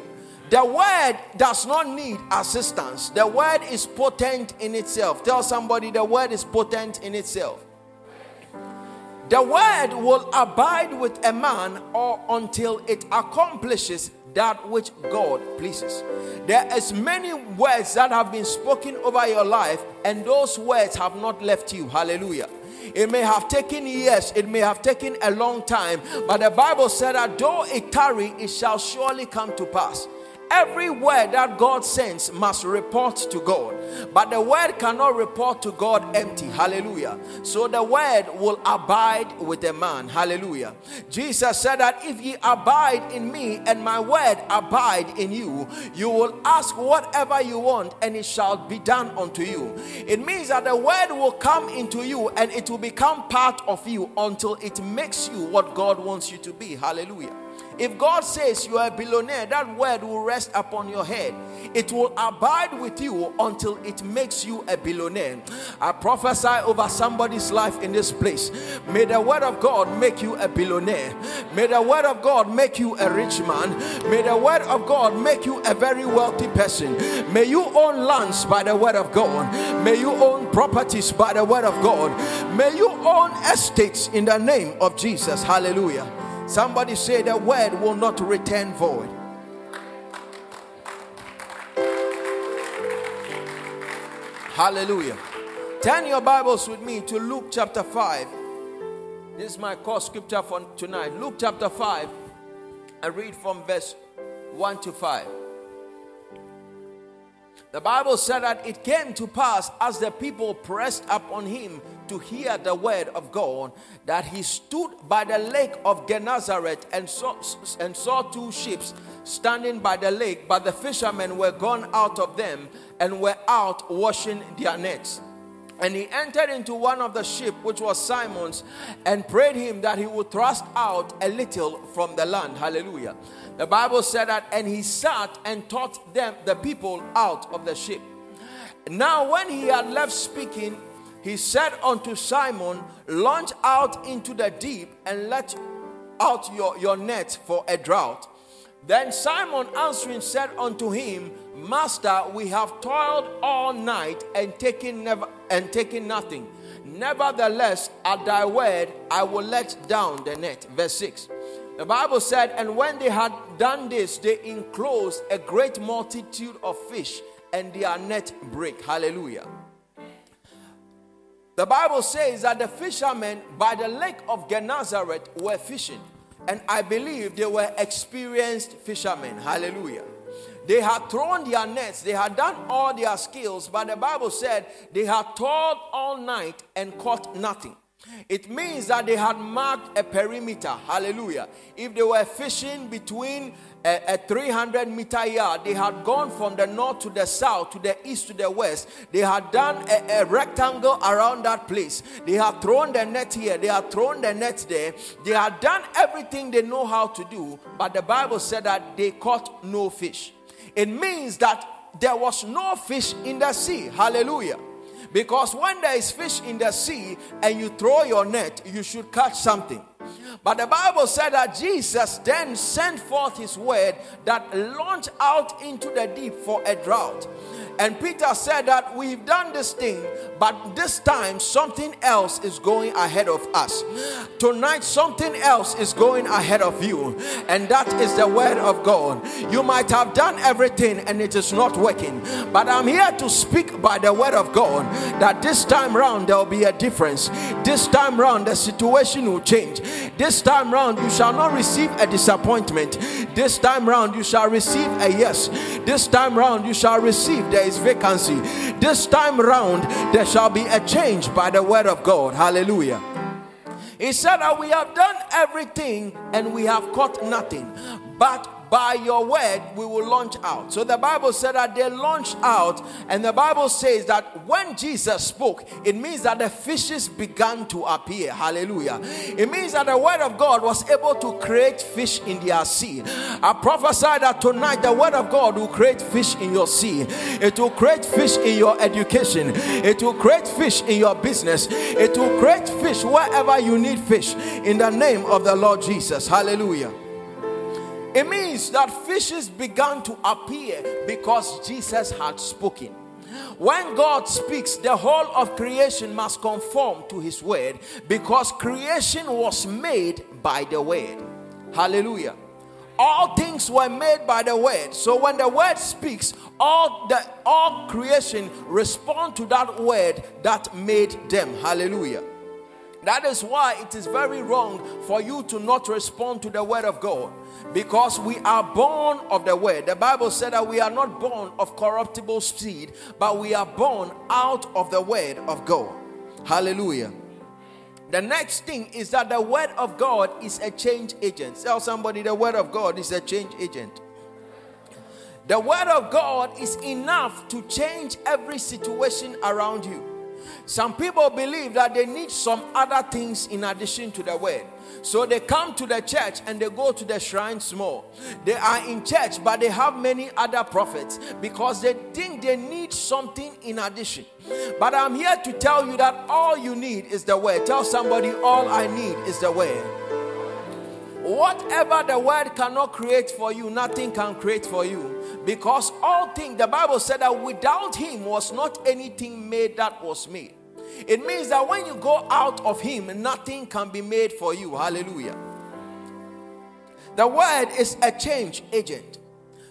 The 0.51 0.63
word 0.63 1.19
does 1.39 1.65
not 1.65 1.89
need 1.89 2.19
assistance. 2.31 3.09
The 3.09 3.27
word 3.27 3.61
is 3.71 3.87
potent 3.87 4.53
in 4.61 4.75
itself. 4.75 5.25
Tell 5.25 5.43
somebody 5.43 5.91
the 5.91 6.05
word 6.05 6.33
is 6.33 6.45
potent 6.45 7.03
in 7.03 7.15
itself. 7.15 7.65
The 9.33 9.43
word 9.43 9.95
will 9.95 10.29
abide 10.35 10.93
with 11.01 11.25
a 11.25 11.33
man 11.33 11.81
or 11.95 12.21
until 12.29 12.83
it 12.87 13.07
accomplishes 13.11 14.11
that 14.35 14.69
which 14.69 14.91
God 15.11 15.41
pleases. 15.57 16.05
There 16.47 16.69
is 16.77 16.93
many 16.93 17.33
words 17.33 17.95
that 17.95 18.11
have 18.11 18.31
been 18.31 18.45
spoken 18.45 18.95
over 18.97 19.27
your 19.27 19.47
life 19.47 19.81
and 20.05 20.23
those 20.23 20.59
words 20.59 20.97
have 20.97 21.17
not 21.17 21.43
left 21.43 21.73
you. 21.73 21.89
Hallelujah. 21.89 22.51
It 22.95 23.11
may 23.11 23.23
have 23.23 23.49
taken 23.49 23.87
years, 23.87 24.35
it 24.37 24.51
may 24.51 24.59
have 24.59 24.83
taken 24.83 25.17
a 25.23 25.31
long 25.31 25.65
time, 25.65 26.03
but 26.29 26.41
the 26.41 26.51
Bible 26.51 26.91
said 26.91 27.15
that 27.15 27.39
though 27.39 27.65
it 27.65 27.91
tarry, 27.91 28.35
it 28.39 28.49
shall 28.49 28.77
surely 28.77 29.25
come 29.25 29.57
to 29.57 29.65
pass. 29.65 30.09
Every 30.55 30.91
word 30.91 31.33
that 31.33 31.57
God 31.57 31.83
sends 31.83 32.31
must 32.31 32.63
report 32.65 33.17
to 33.31 33.41
God, 33.41 33.75
but 34.13 34.29
the 34.29 34.39
word 34.39 34.73
cannot 34.79 35.17
report 35.17 35.63
to 35.63 35.73
God 35.73 36.15
empty. 36.15 36.47
Hallelujah. 36.47 37.19
So 37.43 37.69
the 37.69 37.83
word 37.83 38.27
will 38.35 38.61
abide 38.67 39.39
with 39.39 39.65
a 39.65 39.73
man. 39.73 40.11
Hallelujah. 40.11 40.75
Jesus 41.09 41.59
said 41.59 41.77
that 41.77 42.01
if 42.05 42.21
ye 42.21 42.37
abide 42.43 43.13
in 43.13 43.33
me 43.33 43.63
and 43.67 43.83
my 43.83 43.99
word 43.99 44.37
abide 44.51 45.19
in 45.19 45.33
you, 45.33 45.67
you 45.95 46.11
will 46.11 46.39
ask 46.45 46.77
whatever 46.77 47.41
you 47.41 47.59
want 47.59 47.95
and 48.03 48.15
it 48.15 48.27
shall 48.27 48.59
be 48.59 48.79
done 48.79 49.09
unto 49.17 49.43
you. 49.43 49.75
It 50.07 50.25
means 50.25 50.49
that 50.49 50.65
the 50.65 50.77
word 50.77 51.13
will 51.13 51.33
come 51.33 51.71
into 51.71 52.07
you 52.07 52.29
and 52.29 52.53
it 52.53 52.69
will 52.69 52.77
become 52.77 53.27
part 53.29 53.63
of 53.67 53.89
you 53.89 54.11
until 54.19 54.57
it 54.57 54.85
makes 54.85 55.31
you 55.31 55.47
what 55.47 55.75
God 55.75 55.99
wants 55.99 56.31
you 56.31 56.37
to 56.39 56.53
be. 56.53 56.77
Hallelujah. 56.77 57.42
If 57.79 57.99
God 57.99 58.21
says 58.21 58.67
you 58.67 58.79
are 58.79 58.89
a 58.89 58.91
billionaire, 58.91 59.47
that 59.47 59.77
word 59.77 60.03
will 60.03 60.23
rest 60.23 60.51
upon 60.55 60.89
your 60.89 61.05
head. 61.05 61.35
It 61.75 61.91
will 61.91 62.13
abide 62.17 62.79
with 62.79 63.01
you 63.01 63.35
until 63.39 63.77
it 63.85 64.03
makes 64.03 64.45
you 64.45 64.65
a 64.69 64.77
billionaire. 64.77 65.41
I 65.81 65.93
prophesy 65.93 66.63
over 66.65 66.89
somebody's 66.89 67.51
life 67.51 67.83
in 67.83 67.93
this 67.93 68.13
place. 68.13 68.51
May 68.89 69.07
the 69.07 69.21
word 69.21 69.43
of 69.43 69.59
God 69.61 69.99
make 69.99 70.23
you 70.23 70.37
a 70.37 70.49
billionaire. 70.49 71.15
May 71.55 71.67
the 71.67 71.81
word 71.81 72.05
of 72.05 72.23
God 72.23 72.55
make 72.55 72.79
you 72.79 72.97
a 72.99 73.13
rich 73.13 73.41
man. 73.41 73.79
May 74.11 74.23
the 74.23 74.37
word 74.37 74.63
of 74.63 74.87
God 74.87 75.19
make 75.21 75.47
you 75.47 75.63
a 75.63 75.75
very 75.75 76.05
wealthy 76.05 76.49
person. 76.49 76.93
May 77.33 77.45
you 77.45 77.65
own 77.65 78.05
lands 78.05 78.45
by 78.45 78.63
the 78.63 78.77
word 78.77 78.97
of 78.97 79.13
God. 79.13 79.53
May 79.83 79.99
you 79.99 80.11
own 80.11 80.51
properties 80.53 81.11
by 81.11 81.33
the 81.33 81.45
word 81.45 81.65
of 81.65 81.75
God. 81.83 82.11
May 82.57 82.77
you 82.77 82.91
own 82.91 83.33
estates 83.45 84.09
in 84.09 84.27
the 84.27 84.39
name 84.39 84.75
of 84.81 84.97
Jesus. 84.97 85.43
Hallelujah. 85.43 86.11
Somebody 86.53 86.97
say 86.97 87.23
the 87.23 87.35
word 87.35 87.81
will 87.81 87.97
not 87.97 88.21
return 88.21 88.75
void. 88.75 89.09
Hallelujah. 94.53 95.17
Turn 95.81 96.07
your 96.07 96.21
Bibles 96.21 96.69
with 96.69 96.83
me 96.83 97.01
to 97.07 97.19
Luke 97.19 97.47
chapter 97.51 97.83
5. 97.83 98.27
This 99.39 99.53
is 99.53 99.59
my 99.59 99.77
core 99.77 100.03
scripture 100.03 100.43
for 100.43 100.61
tonight. 100.77 101.19
Luke 101.19 101.37
chapter 101.39 101.71
5. 101.71 102.11
I 103.03 103.07
read 103.07 103.35
from 103.35 103.65
verse 103.65 103.95
1 104.53 104.83
to 104.83 104.93
5. 104.93 105.42
The 107.73 107.81
Bible 107.81 108.19
said 108.19 108.41
that 108.41 108.67
it 108.67 108.85
came 108.85 109.15
to 109.15 109.27
pass 109.27 109.71
as 109.81 109.99
the 109.99 110.11
people 110.11 110.53
pressed 110.53 111.05
upon 111.09 111.47
him 111.47 111.81
to 112.09 112.19
hear 112.19 112.59
the 112.59 112.75
word 112.75 113.09
of 113.09 113.33
God 113.33 113.73
that 114.05 114.27
he 114.27 114.43
stood 114.43 114.91
by 115.09 115.25
the 115.25 115.39
lake 115.39 115.73
of 115.83 116.07
Gennesaret 116.07 116.85
and 116.93 117.09
saw, 117.09 117.35
and 117.81 117.97
saw 117.97 118.21
two 118.21 118.53
ships 118.53 118.93
standing 119.25 119.79
by 119.79 119.97
the 119.97 120.11
lake, 120.11 120.47
but 120.47 120.65
the 120.65 120.73
fishermen 120.73 121.39
were 121.39 121.53
gone 121.53 121.89
out 121.95 122.19
of 122.19 122.37
them 122.37 122.69
and 123.01 123.19
were 123.23 123.39
out 123.49 123.91
washing 123.91 124.43
their 124.59 124.77
nets. 124.77 125.23
And 125.83 125.97
he 125.97 126.09
entered 126.13 126.49
into 126.49 126.75
one 126.75 127.01
of 127.03 127.13
the 127.13 127.25
ship, 127.25 127.55
which 127.65 127.81
was 127.81 128.03
Simon's, 128.03 128.63
and 129.05 129.27
prayed 129.27 129.57
him 129.57 129.81
that 129.81 129.99
he 129.99 130.07
would 130.07 130.31
thrust 130.31 130.65
out 130.77 131.13
a 131.21 131.29
little 131.29 131.79
from 131.87 132.15
the 132.15 132.25
land. 132.25 132.57
Hallelujah. 132.57 133.17
The 133.59 133.67
Bible 133.67 134.03
said 134.05 134.27
that, 134.27 134.47
and 134.53 134.69
he 134.69 134.83
sat 134.83 135.37
and 135.45 135.69
taught 135.69 136.15
them, 136.15 136.35
the 136.45 136.55
people, 136.55 137.03
out 137.17 137.53
of 137.53 137.65
the 137.65 137.75
ship. 137.75 138.01
Now, 138.89 139.31
when 139.31 139.51
he 139.51 139.65
had 139.67 139.91
left 139.91 140.13
speaking, 140.13 140.81
he 141.23 141.37
said 141.37 141.73
unto 141.83 142.15
Simon, 142.15 142.81
Launch 143.09 143.51
out 143.65 144.07
into 144.07 144.35
the 144.35 144.51
deep 144.51 144.89
and 145.05 145.29
let 145.29 145.55
out 146.21 146.53
your, 146.55 146.79
your 146.79 146.97
net 146.97 147.37
for 147.45 147.65
a 147.67 147.77
drought. 147.77 148.29
Then 148.87 149.13
Simon 149.13 149.69
answering 149.77 150.21
said 150.21 150.51
unto 150.59 150.91
him, 150.91 151.31
Master, 151.55 152.23
we 152.35 152.49
have 152.49 152.81
toiled 152.81 153.29
all 153.43 153.73
night 153.73 154.25
and 154.35 154.59
taken 154.59 155.05
never 155.05 155.29
and 155.51 155.73
taken 155.73 156.09
nothing. 156.09 156.49
Nevertheless, 156.85 157.91
at 158.05 158.25
thy 158.27 158.45
word, 158.45 158.89
I 159.11 159.23
will 159.23 159.45
let 159.45 159.77
down 159.89 160.25
the 160.25 160.37
net. 160.37 160.67
Verse 160.75 160.95
6. 160.95 161.29
The 161.79 161.87
Bible 161.87 162.21
said, 162.21 162.51
And 162.57 162.77
when 162.77 162.99
they 162.99 163.09
had 163.09 163.33
done 163.59 163.89
this, 163.89 164.19
they 164.19 164.43
enclosed 164.45 165.23
a 165.31 165.39
great 165.39 165.81
multitude 165.81 166.57
of 166.63 166.77
fish, 166.89 167.21
and 167.53 167.73
their 167.73 167.99
net 167.99 168.33
break. 168.51 168.83
Hallelujah. 168.85 169.47
The 171.55 171.67
Bible 171.67 172.03
says 172.03 172.43
that 172.43 172.59
the 172.59 172.67
fishermen 172.67 173.43
by 173.59 173.75
the 173.75 173.89
lake 173.89 174.19
of 174.29 174.49
Gennesaret 174.49 175.29
were 175.41 175.59
fishing. 175.59 176.01
And 176.49 176.61
I 176.69 176.83
believe 176.83 177.37
they 177.37 177.47
were 177.47 177.73
experienced 177.79 178.73
fishermen. 178.73 179.39
Hallelujah. 179.39 180.05
They 180.67 180.81
had 180.81 181.09
thrown 181.09 181.49
their 181.51 181.67
nets, 181.67 182.03
they 182.03 182.13
had 182.13 182.37
done 182.37 182.55
all 182.69 182.95
their 182.95 183.17
skills, 183.17 183.69
but 183.69 183.89
the 183.89 183.97
Bible 183.97 184.31
said 184.31 184.67
they 184.93 185.05
had 185.05 185.35
toiled 185.37 185.79
all 185.93 186.17
night 186.17 186.63
and 186.77 186.97
caught 186.99 187.35
nothing. 187.35 187.77
It 188.29 188.51
means 188.51 188.89
that 188.89 189.07
they 189.07 189.17
had 189.17 189.39
marked 189.39 189.97
a 189.97 190.03
perimeter. 190.03 190.75
Hallelujah. 190.87 191.49
If 191.77 191.95
they 191.95 192.03
were 192.03 192.25
fishing 192.25 192.89
between 192.89 193.55
a, 193.85 194.15
a, 194.15 194.19
300 194.19 194.89
meter 194.89 195.27
yard, 195.27 195.63
they 195.65 195.75
had 195.75 196.05
gone 196.05 196.31
from 196.31 196.57
the 196.57 196.67
north 196.67 197.01
to 197.01 197.11
the 197.11 197.27
south, 197.27 197.71
to 197.71 197.79
the 197.79 197.97
east 198.07 198.29
to 198.29 198.35
the 198.35 198.51
west. 198.51 198.89
They 199.11 199.21
had 199.21 199.51
done 199.51 199.85
a, 199.89 200.21
a 200.21 200.25
rectangle 200.25 200.99
around 201.05 201.45
that 201.45 201.69
place. 201.69 202.03
They 202.25 202.33
had 202.33 202.61
thrown 202.61 202.93
the 202.93 203.05
net 203.05 203.35
here, 203.35 203.59
they 203.59 203.69
had 203.69 203.91
thrown 203.91 204.21
the 204.21 204.35
net 204.35 204.65
there. 204.69 204.95
They 205.25 205.33
had 205.33 205.61
done 205.61 205.83
everything 205.97 206.51
they 206.51 206.63
know 206.63 206.87
how 206.87 207.09
to 207.09 207.25
do, 207.31 207.59
but 207.79 207.95
the 207.95 208.03
Bible 208.03 208.39
said 208.39 208.65
that 208.65 208.97
they 208.97 209.13
caught 209.13 209.65
no 209.65 209.91
fish. 209.91 210.33
It 210.75 210.89
means 210.89 211.37
that 211.39 211.67
there 212.01 212.17
was 212.17 212.45
no 212.45 212.77
fish 212.77 213.15
in 213.25 213.39
the 213.39 213.53
sea. 213.53 213.91
Hallelujah. 213.93 214.59
Because 215.13 215.55
when 215.55 215.81
there 215.83 215.97
is 215.97 216.11
fish 216.11 216.41
in 216.41 216.59
the 216.59 216.73
sea 216.73 217.19
and 217.43 217.59
you 217.61 217.69
throw 217.71 218.05
your 218.05 218.25
net, 218.25 218.63
you 218.65 218.83
should 218.83 219.13
catch 219.13 219.35
something. 219.35 219.83
But 220.43 220.59
the 220.59 220.67
Bible 220.67 221.07
said 221.07 221.31
that 221.31 221.55
Jesus 221.57 222.19
then 222.19 222.57
sent 222.57 223.01
forth 223.01 223.39
his 223.39 223.57
word 223.59 223.97
that 224.25 224.57
launched 224.57 225.11
out 225.21 225.63
into 225.63 225.89
the 225.91 226.11
deep 226.15 226.35
for 226.35 226.63
a 226.65 226.77
drought. 226.77 227.27
And 227.79 227.99
Peter 228.01 228.35
said 228.35 228.67
that 228.67 228.97
we've 228.97 229.25
done 229.25 229.53
this 229.53 229.73
thing, 229.73 230.03
but 230.39 230.75
this 230.77 230.99
time 231.01 231.41
something 231.41 231.95
else 232.03 232.43
is 232.45 232.59
going 232.59 232.95
ahead 232.95 233.29
of 233.29 233.47
us. 233.55 233.83
Tonight, 234.39 234.85
something 234.85 235.35
else 235.37 235.75
is 235.77 235.93
going 235.93 236.27
ahead 236.27 236.63
of 236.63 236.83
you, 236.83 237.19
and 237.49 237.69
that 237.69 237.89
is 238.01 238.15
the 238.17 238.27
word 238.27 238.59
of 238.59 238.83
God. 238.83 239.27
You 239.53 239.63
might 239.63 239.91
have 239.91 240.15
done 240.15 240.39
everything 240.41 240.99
and 241.01 241.21
it 241.21 241.35
is 241.35 241.53
not 241.53 241.77
working, 241.77 242.21
but 242.53 242.69
I'm 242.69 242.87
here 242.87 243.11
to 243.19 243.31
speak 243.31 243.81
by 243.81 243.99
the 243.99 244.13
word 244.13 244.35
of 244.35 244.53
God 244.53 244.85
that 245.21 245.43
this 245.43 245.65
time 245.65 245.97
round 245.97 246.29
there 246.29 246.37
will 246.37 246.45
be 246.45 246.65
a 246.65 246.73
difference. 246.73 247.29
This 247.65 247.87
time 247.87 248.21
round, 248.21 248.47
the 248.47 248.57
situation 248.57 249.27
will 249.27 249.41
change. 249.41 249.81
This 250.19 250.43
time 250.43 250.73
round, 250.73 250.99
you 250.99 251.11
shall 251.11 251.33
not 251.33 251.53
receive 251.53 251.91
a 251.99 252.07
disappointment. 252.07 252.99
This 253.35 253.59
time 253.59 253.89
round, 253.89 254.15
you 254.15 254.25
shall 254.25 254.49
receive 254.49 254.91
a 255.01 255.11
yes. 255.11 255.49
This 255.87 256.07
time 256.07 256.37
round, 256.37 256.67
you 256.67 256.75
shall 256.75 257.01
receive 257.01 257.49
there 257.63 257.69
is 257.69 257.79
vacancy. 257.79 258.35
This 258.81 259.07
time 259.07 259.41
round, 259.41 259.85
there 260.13 260.27
shall 260.27 260.51
be 260.51 260.63
a 260.63 260.81
change 260.81 261.33
by 261.33 261.51
the 261.51 261.63
word 261.63 261.87
of 261.87 262.03
God. 262.03 262.35
Hallelujah. 262.35 263.01
He 264.01 264.13
said 264.13 264.39
that 264.39 264.59
we 264.59 264.71
have 264.71 264.93
done 264.97 265.15
everything 265.33 266.13
and 266.33 266.53
we 266.53 266.65
have 266.65 266.91
caught 266.93 267.23
nothing. 267.25 267.73
But 268.19 268.51
by 268.73 268.95
your 268.95 269.27
word 269.27 269.61
we 269.77 269.85
will 269.85 270.09
launch 270.09 270.35
out. 270.43 270.73
So 270.73 270.83
the 270.83 270.97
Bible 270.97 271.35
said 271.35 271.57
that 271.57 271.75
they 271.75 271.91
launched 271.91 272.39
out, 272.43 272.83
and 273.07 273.23
the 273.23 273.33
Bible 273.33 273.69
says 273.69 274.07
that 274.07 274.47
when 274.47 274.75
Jesus 274.79 275.25
spoke, 275.25 275.69
it 275.85 275.95
means 275.95 276.23
that 276.23 276.39
the 276.39 276.49
fishes 276.49 277.07
began 277.07 277.67
to 277.69 277.83
appear. 277.83 278.33
Hallelujah. 278.33 278.99
It 279.03 279.51
means 279.51 279.73
that 279.73 279.85
the 279.85 279.99
word 279.99 280.23
of 280.23 280.39
God 280.39 280.63
was 280.63 280.89
able 280.89 281.15
to 281.17 281.35
create 281.35 281.83
fish 281.83 282.23
in 282.23 282.41
their 282.47 282.65
sea. 282.65 283.03
I 283.43 283.53
prophesy 283.61 284.07
that 284.21 284.41
tonight 284.41 284.81
the 284.81 284.93
word 284.95 285.13
of 285.13 285.29
God 285.29 285.57
will 285.57 285.69
create 285.69 286.01
fish 286.01 286.35
in 286.37 286.55
your 286.55 286.67
sea. 286.67 287.03
It 287.43 287.59
will 287.59 287.73
create 287.73 288.07
fish 288.07 288.39
in 288.39 288.57
your 288.57 288.81
education. 288.81 289.53
It 289.55 290.03
will 290.03 290.15
create 290.15 290.49
fish 290.49 290.81
in 290.81 290.99
your 290.99 291.15
business. 291.15 291.69
It 291.71 292.17
will 292.17 292.41
create 292.41 292.71
fish 292.71 293.05
wherever 293.05 293.61
you 293.61 293.77
need 293.77 294.01
fish 294.01 294.35
in 294.35 294.79
the 294.79 294.89
name 294.89 295.27
of 295.27 295.45
the 295.45 295.55
Lord 295.55 295.83
Jesus. 295.83 296.27
Hallelujah. 296.27 296.91
It 298.15 298.29
means 298.29 298.71
that 298.71 298.91
fishes 299.07 299.49
began 299.49 300.03
to 300.03 300.17
appear 300.23 301.05
because 301.07 301.67
Jesus 301.67 302.11
had 302.13 302.39
spoken. 302.39 302.89
When 303.57 303.95
God 303.95 304.29
speaks, 304.29 304.77
the 304.77 304.95
whole 304.95 305.35
of 305.35 305.57
creation 305.57 306.15
must 306.15 306.43
conform 306.43 307.05
to 307.09 307.21
his 307.21 307.43
word 307.43 307.79
because 308.09 308.53
creation 308.53 309.27
was 309.27 309.67
made 309.67 310.25
by 310.43 310.65
the 310.65 310.83
word. 310.83 311.23
Hallelujah. 311.73 312.35
All 312.99 313.35
things 313.35 313.71
were 313.71 313.89
made 313.89 314.27
by 314.27 314.43
the 314.43 314.57
word. 314.57 314.93
So 314.93 315.19
when 315.19 315.39
the 315.39 315.49
word 315.49 315.79
speaks, 315.79 316.35
all 316.61 317.07
the 317.09 317.25
all 317.47 317.89
creation 317.89 318.51
respond 318.67 319.37
to 319.37 319.47
that 319.47 319.81
word 319.81 320.23
that 320.43 320.75
made 320.77 321.17
them. 321.31 321.55
Hallelujah. 321.55 322.23
That 323.05 323.25
is 323.25 323.43
why 323.43 323.77
it 323.81 323.95
is 323.95 324.07
very 324.07 324.43
wrong 324.43 324.81
for 325.07 325.21
you 325.21 325.43
to 325.45 325.59
not 325.59 325.89
respond 325.89 326.43
to 326.43 326.51
the 326.51 326.63
word 326.63 326.85
of 326.85 327.01
God 327.01 327.33
because 327.73 328.21
we 328.21 328.39
are 328.39 328.63
born 328.63 329.19
of 329.31 329.45
the 329.45 329.57
word. 329.57 329.87
The 329.87 329.97
Bible 329.97 330.31
said 330.31 330.53
that 330.53 330.67
we 330.67 330.81
are 330.81 330.91
not 330.91 331.19
born 331.19 331.53
of 331.59 331.75
corruptible 331.77 332.41
seed, 332.41 332.93
but 333.19 333.39
we 333.39 333.55
are 333.55 333.67
born 333.67 334.13
out 334.31 334.67
of 334.77 334.91
the 334.91 335.01
word 335.01 335.39
of 335.39 335.65
God. 335.65 335.93
Hallelujah. 336.45 337.13
The 338.11 338.21
next 338.21 338.67
thing 338.67 338.87
is 338.93 339.11
that 339.11 339.31
the 339.31 339.41
word 339.41 339.71
of 339.79 339.97
God 339.97 340.31
is 340.45 340.61
a 340.61 340.71
change 340.71 341.15
agent. 341.23 341.57
Tell 341.57 341.81
somebody 341.81 342.23
the 342.23 342.35
word 342.35 342.55
of 342.55 342.71
God 342.71 342.99
is 342.99 343.11
a 343.11 343.21
change 343.21 343.53
agent. 343.59 344.01
The 345.49 345.59
word 345.59 345.89
of 345.89 346.13
God 346.13 346.51
is 346.61 346.77
enough 346.77 347.49
to 347.49 347.63
change 347.63 348.17
every 348.27 348.59
situation 348.59 349.37
around 349.43 349.85
you. 349.85 350.12
Some 350.67 350.95
people 350.95 351.31
believe 351.31 351.75
that 351.75 351.95
they 351.95 352.07
need 352.07 352.31
some 352.31 352.65
other 352.75 353.07
things 353.09 353.47
in 353.47 353.65
addition 353.65 354.11
to 354.13 354.23
the 354.23 354.37
word. 354.37 354.65
So 355.03 355.27
they 355.27 355.41
come 355.41 355.75
to 355.75 355.87
the 355.87 356.01
church 356.01 356.41
and 356.47 356.61
they 356.61 356.69
go 356.69 356.93
to 356.93 357.05
the 357.05 357.19
shrines 357.19 357.75
more. 357.75 358.05
They 358.45 358.55
are 358.55 358.89
in 358.89 359.05
church, 359.05 359.43
but 359.43 359.61
they 359.61 359.69
have 359.69 359.97
many 359.97 360.31
other 360.37 360.63
prophets 360.65 361.19
because 361.41 361.83
they 361.83 361.95
think 362.13 362.43
they 362.43 362.57
need 362.57 362.93
something 362.93 363.57
in 363.63 363.79
addition. 363.79 364.27
But 364.79 364.95
I'm 364.95 365.15
here 365.15 365.37
to 365.45 365.53
tell 365.55 365.87
you 365.87 365.97
that 365.97 366.15
all 366.29 366.57
you 366.57 366.77
need 366.77 367.07
is 367.07 367.25
the 367.25 367.37
word. 367.37 367.67
Tell 367.67 367.85
somebody, 367.85 368.31
all 368.31 368.69
I 368.69 368.87
need 368.87 369.17
is 369.27 369.41
the 369.41 369.51
word. 369.51 370.22
Whatever 371.23 372.05
the 372.07 372.19
word 372.19 372.51
cannot 372.57 372.93
create 372.93 373.31
for 373.31 373.53
you, 373.53 373.71
nothing 373.71 374.13
can 374.13 374.35
create 374.35 374.67
for 374.67 374.85
you. 374.85 375.41
Because 375.45 375.93
all 376.03 376.29
things, 376.35 376.59
the 376.59 376.67
Bible 376.67 376.99
said 376.99 377.21
that 377.21 377.43
without 377.43 377.95
him 377.95 378.25
was 378.25 378.53
not 378.53 378.87
anything 378.87 379.49
made 379.49 379.77
that 379.77 380.03
was 380.05 380.29
made. 380.29 380.55
It 381.07 381.25
means 381.25 381.49
that 381.49 381.67
when 381.69 381.87
you 381.87 381.95
go 381.95 382.27
out 382.31 382.61
of 382.65 382.81
Him, 382.81 383.23
nothing 383.23 383.67
can 383.67 383.89
be 383.91 384.03
made 384.03 384.33
for 384.33 384.55
you. 384.55 384.77
Hallelujah. 384.77 385.37
The 387.17 387.27
word 387.27 387.69
is 387.79 387.97
a 388.03 388.13
change 388.13 388.63
agent. 388.73 389.19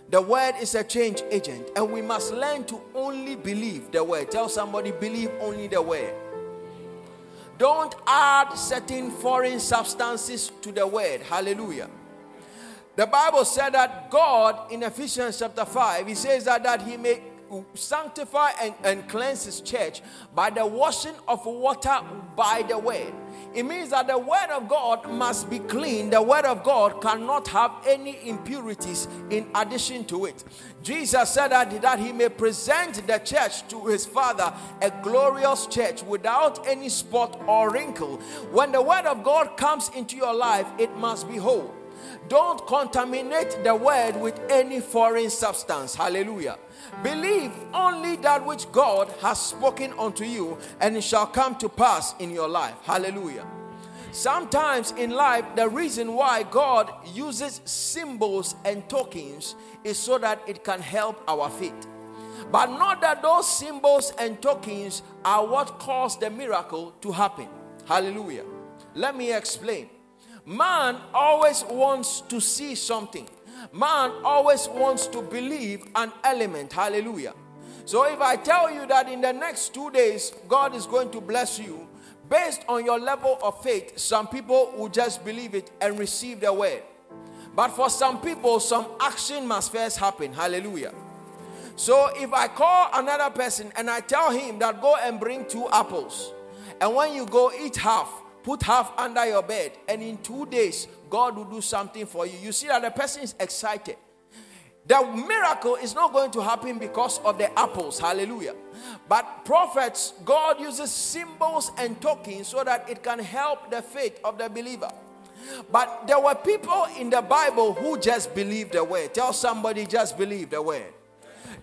The 0.10 0.22
word 0.22 0.56
is 0.60 0.76
a 0.76 0.84
change 0.84 1.24
agent, 1.32 1.70
and 1.76 1.90
we 1.90 2.02
must 2.02 2.34
learn 2.34 2.66
to 2.66 2.82
only 2.94 3.36
believe 3.36 3.92
the 3.92 4.04
word. 4.04 4.30
Tell 4.30 4.50
somebody, 4.50 4.92
believe 4.92 5.32
only 5.40 5.68
the 5.68 5.82
word. 5.82 6.14
Don't 7.58 7.94
add 8.08 8.54
certain 8.54 9.12
foreign 9.12 9.60
substances 9.60 10.52
to 10.62 10.72
the 10.72 10.86
word. 10.86 11.22
Hallelujah. 11.22 11.90
The 12.96 13.08
Bible 13.08 13.46
said 13.46 13.72
that 13.72 14.10
God 14.10 14.72
in 14.72 14.84
Ephesians 14.84 15.40
chapter 15.40 15.66
5, 15.66 16.08
He 16.08 16.16
says 16.16 16.46
that, 16.46 16.64
that 16.64 16.82
He 16.82 16.98
may 16.98 17.22
sanctify 17.74 18.52
and, 18.62 18.74
and 18.84 19.10
cleanse 19.10 19.46
his 19.46 19.62
church 19.62 20.02
by 20.34 20.50
the 20.50 20.66
washing 20.66 21.16
of 21.28 21.46
water 21.46 22.00
by 22.36 22.64
the 22.68 22.78
word. 22.78 23.14
It 23.54 23.64
means 23.64 23.90
that 23.90 24.08
the 24.08 24.18
word 24.18 24.50
of 24.50 24.70
God 24.70 25.10
must 25.10 25.50
be 25.50 25.60
clean. 25.60 26.10
The 26.10 26.22
word 26.22 26.46
of 26.46 26.64
God 26.64 27.02
cannot 27.02 27.48
have 27.50 27.72
any 27.86 28.30
impurities 28.30 29.08
in 29.30 29.50
addition 29.54 30.06
to 30.06 30.26
it. 30.26 30.44
Jesus 30.84 31.30
said 31.30 31.50
that, 31.50 31.82
that 31.82 32.00
he 32.00 32.12
may 32.12 32.30
present 32.30 33.06
the 33.06 33.20
church 33.20 33.68
to 33.68 33.86
his 33.86 34.06
Father, 34.06 34.54
a 34.82 34.92
glorious 35.04 35.68
church 35.68 36.04
without 36.04 36.68
any 36.68 36.90
spot 36.90 37.40
or 37.48 37.72
wrinkle. 37.72 38.18
When 38.52 38.72
the 38.72 38.82
word 38.82 39.06
of 39.06 39.24
God 39.24 39.58
comes 39.58 39.90
into 39.96 40.16
your 40.16 40.34
life, 40.34 40.68
it 40.80 40.96
must 40.98 41.30
be 41.30 41.38
whole. 41.38 41.74
Don't 42.28 42.66
contaminate 42.66 43.64
the 43.64 43.76
word 43.76 44.20
with 44.20 44.40
any 44.50 44.80
foreign 44.80 45.30
substance. 45.30 45.94
Hallelujah. 45.96 46.58
Believe 47.04 47.52
only 47.74 48.16
that 48.18 48.46
which 48.46 48.72
God 48.72 49.10
has 49.22 49.40
spoken 49.40 49.94
unto 50.00 50.24
you, 50.24 50.58
and 50.80 50.98
it 50.98 51.04
shall 51.04 51.28
come 51.28 51.56
to 51.58 51.70
pass 51.70 52.16
in 52.20 52.32
your 52.32 52.48
life. 52.48 52.76
Hallelujah. 52.84 53.46
Sometimes 54.12 54.92
in 54.92 55.12
life, 55.12 55.46
the 55.56 55.70
reason 55.70 56.14
why 56.14 56.44
God 56.44 56.92
uses 57.14 57.62
symbols 57.66 58.56
and 58.66 58.88
tokens 58.90 59.56
is 59.84 59.98
so 59.98 60.18
that 60.18 60.42
it 60.48 60.64
can 60.64 60.82
help 60.82 61.24
our 61.28 61.50
faith. 61.50 61.88
But 62.52 62.68
not 62.68 63.00
that 63.02 63.22
those 63.22 63.48
symbols 63.50 64.12
and 64.20 64.42
tokens 64.42 65.02
are 65.24 65.46
what 65.46 65.80
caused 65.80 66.20
the 66.20 66.30
miracle 66.30 66.92
to 67.02 67.12
happen. 67.12 67.48
Hallelujah. 67.86 68.44
Let 68.94 69.16
me 69.16 69.34
explain. 69.34 69.90
Man 70.46 70.98
always 71.14 71.64
wants 71.64 72.22
to 72.22 72.42
see 72.42 72.76
something. 72.76 73.30
Man 73.72 74.12
always 74.26 74.68
wants 74.68 75.08
to 75.08 75.22
believe 75.22 75.86
an 75.96 76.12
element. 76.24 76.74
Hallelujah. 76.74 77.34
So 77.86 78.04
if 78.12 78.20
I 78.20 78.36
tell 78.36 78.70
you 78.70 78.86
that 78.88 79.08
in 79.08 79.22
the 79.22 79.32
next 79.32 79.74
two 79.74 79.90
days, 79.92 80.34
God 80.48 80.76
is 80.76 80.86
going 80.86 81.12
to 81.12 81.22
bless 81.22 81.60
you, 81.60 81.88
based 82.32 82.64
on 82.70 82.86
your 82.86 82.98
level 82.98 83.38
of 83.44 83.62
faith, 83.62 84.00
some 84.00 84.28
people 84.28 84.74
will 84.78 84.88
just 84.88 85.24
believe 85.24 85.54
it 85.54 85.70
and 85.82 86.00
receive 86.00 86.40
the 86.40 86.52
word. 86.52 86.82
But 87.54 87.72
for 87.72 87.90
some 87.90 88.22
people, 88.22 88.62
some 88.62 88.88
action 89.02 89.46
must 89.46 89.74
first 89.74 89.98
happen. 89.98 90.34
Hallelujah. 90.34 90.94
So 91.76 92.10
if 92.16 92.34
I 92.34 92.48
call 92.48 92.90
another 92.94 93.30
person 93.30 93.74
and 93.76 93.90
I 93.90 94.00
tell 94.00 94.32
him 94.32 94.58
that 94.60 94.82
go 94.82 94.96
and 94.96 95.20
bring 95.20 95.46
two 95.46 95.68
apples, 95.70 96.32
and 96.80 96.96
when 96.96 97.14
you 97.14 97.26
go 97.26 97.52
eat 97.52 97.76
half, 97.76 98.10
put 98.44 98.64
half 98.64 98.98
under 98.98 99.26
your 99.26 99.44
bed, 99.44 99.74
and 99.90 100.02
in 100.02 100.18
two 100.20 100.46
days, 100.46 100.88
God 101.10 101.36
will 101.36 101.46
do 101.46 101.60
something 101.60 102.06
for 102.06 102.26
you. 102.26 102.38
You 102.42 102.54
see 102.54 102.68
that 102.68 102.82
the 102.82 102.92
person 102.92 103.24
is 103.24 103.36
excited. 103.40 103.98
The 104.92 105.02
miracle 105.26 105.78
is 105.78 105.96
not 105.96 106.12
going 106.12 106.32
to 106.32 106.42
happen 106.42 106.78
because 106.78 107.20
of 107.20 107.38
the 107.38 107.58
apples. 107.58 107.98
Hallelujah. 107.98 108.56
But 109.08 109.46
prophets, 109.46 110.14
God 110.26 110.60
uses 110.60 110.92
symbols 110.92 111.72
and 111.78 112.02
tokens 112.02 112.50
so 112.50 112.62
that 112.66 112.90
it 112.90 113.02
can 113.02 113.20
help 113.20 113.72
the 113.72 113.82
faith 113.82 114.20
of 114.26 114.38
the 114.38 114.50
believer. 114.50 114.92
But 115.72 116.08
there 116.08 116.20
were 116.20 116.36
people 116.36 116.88
in 117.00 117.10
the 117.10 117.22
Bible 117.22 117.74
who 117.74 117.98
just 118.02 118.36
believed 118.36 118.74
the 118.74 118.84
word. 118.84 119.14
Tell 119.14 119.32
somebody, 119.32 119.86
just 119.86 120.18
believe 120.18 120.50
the 120.50 120.62
word. 120.62 120.94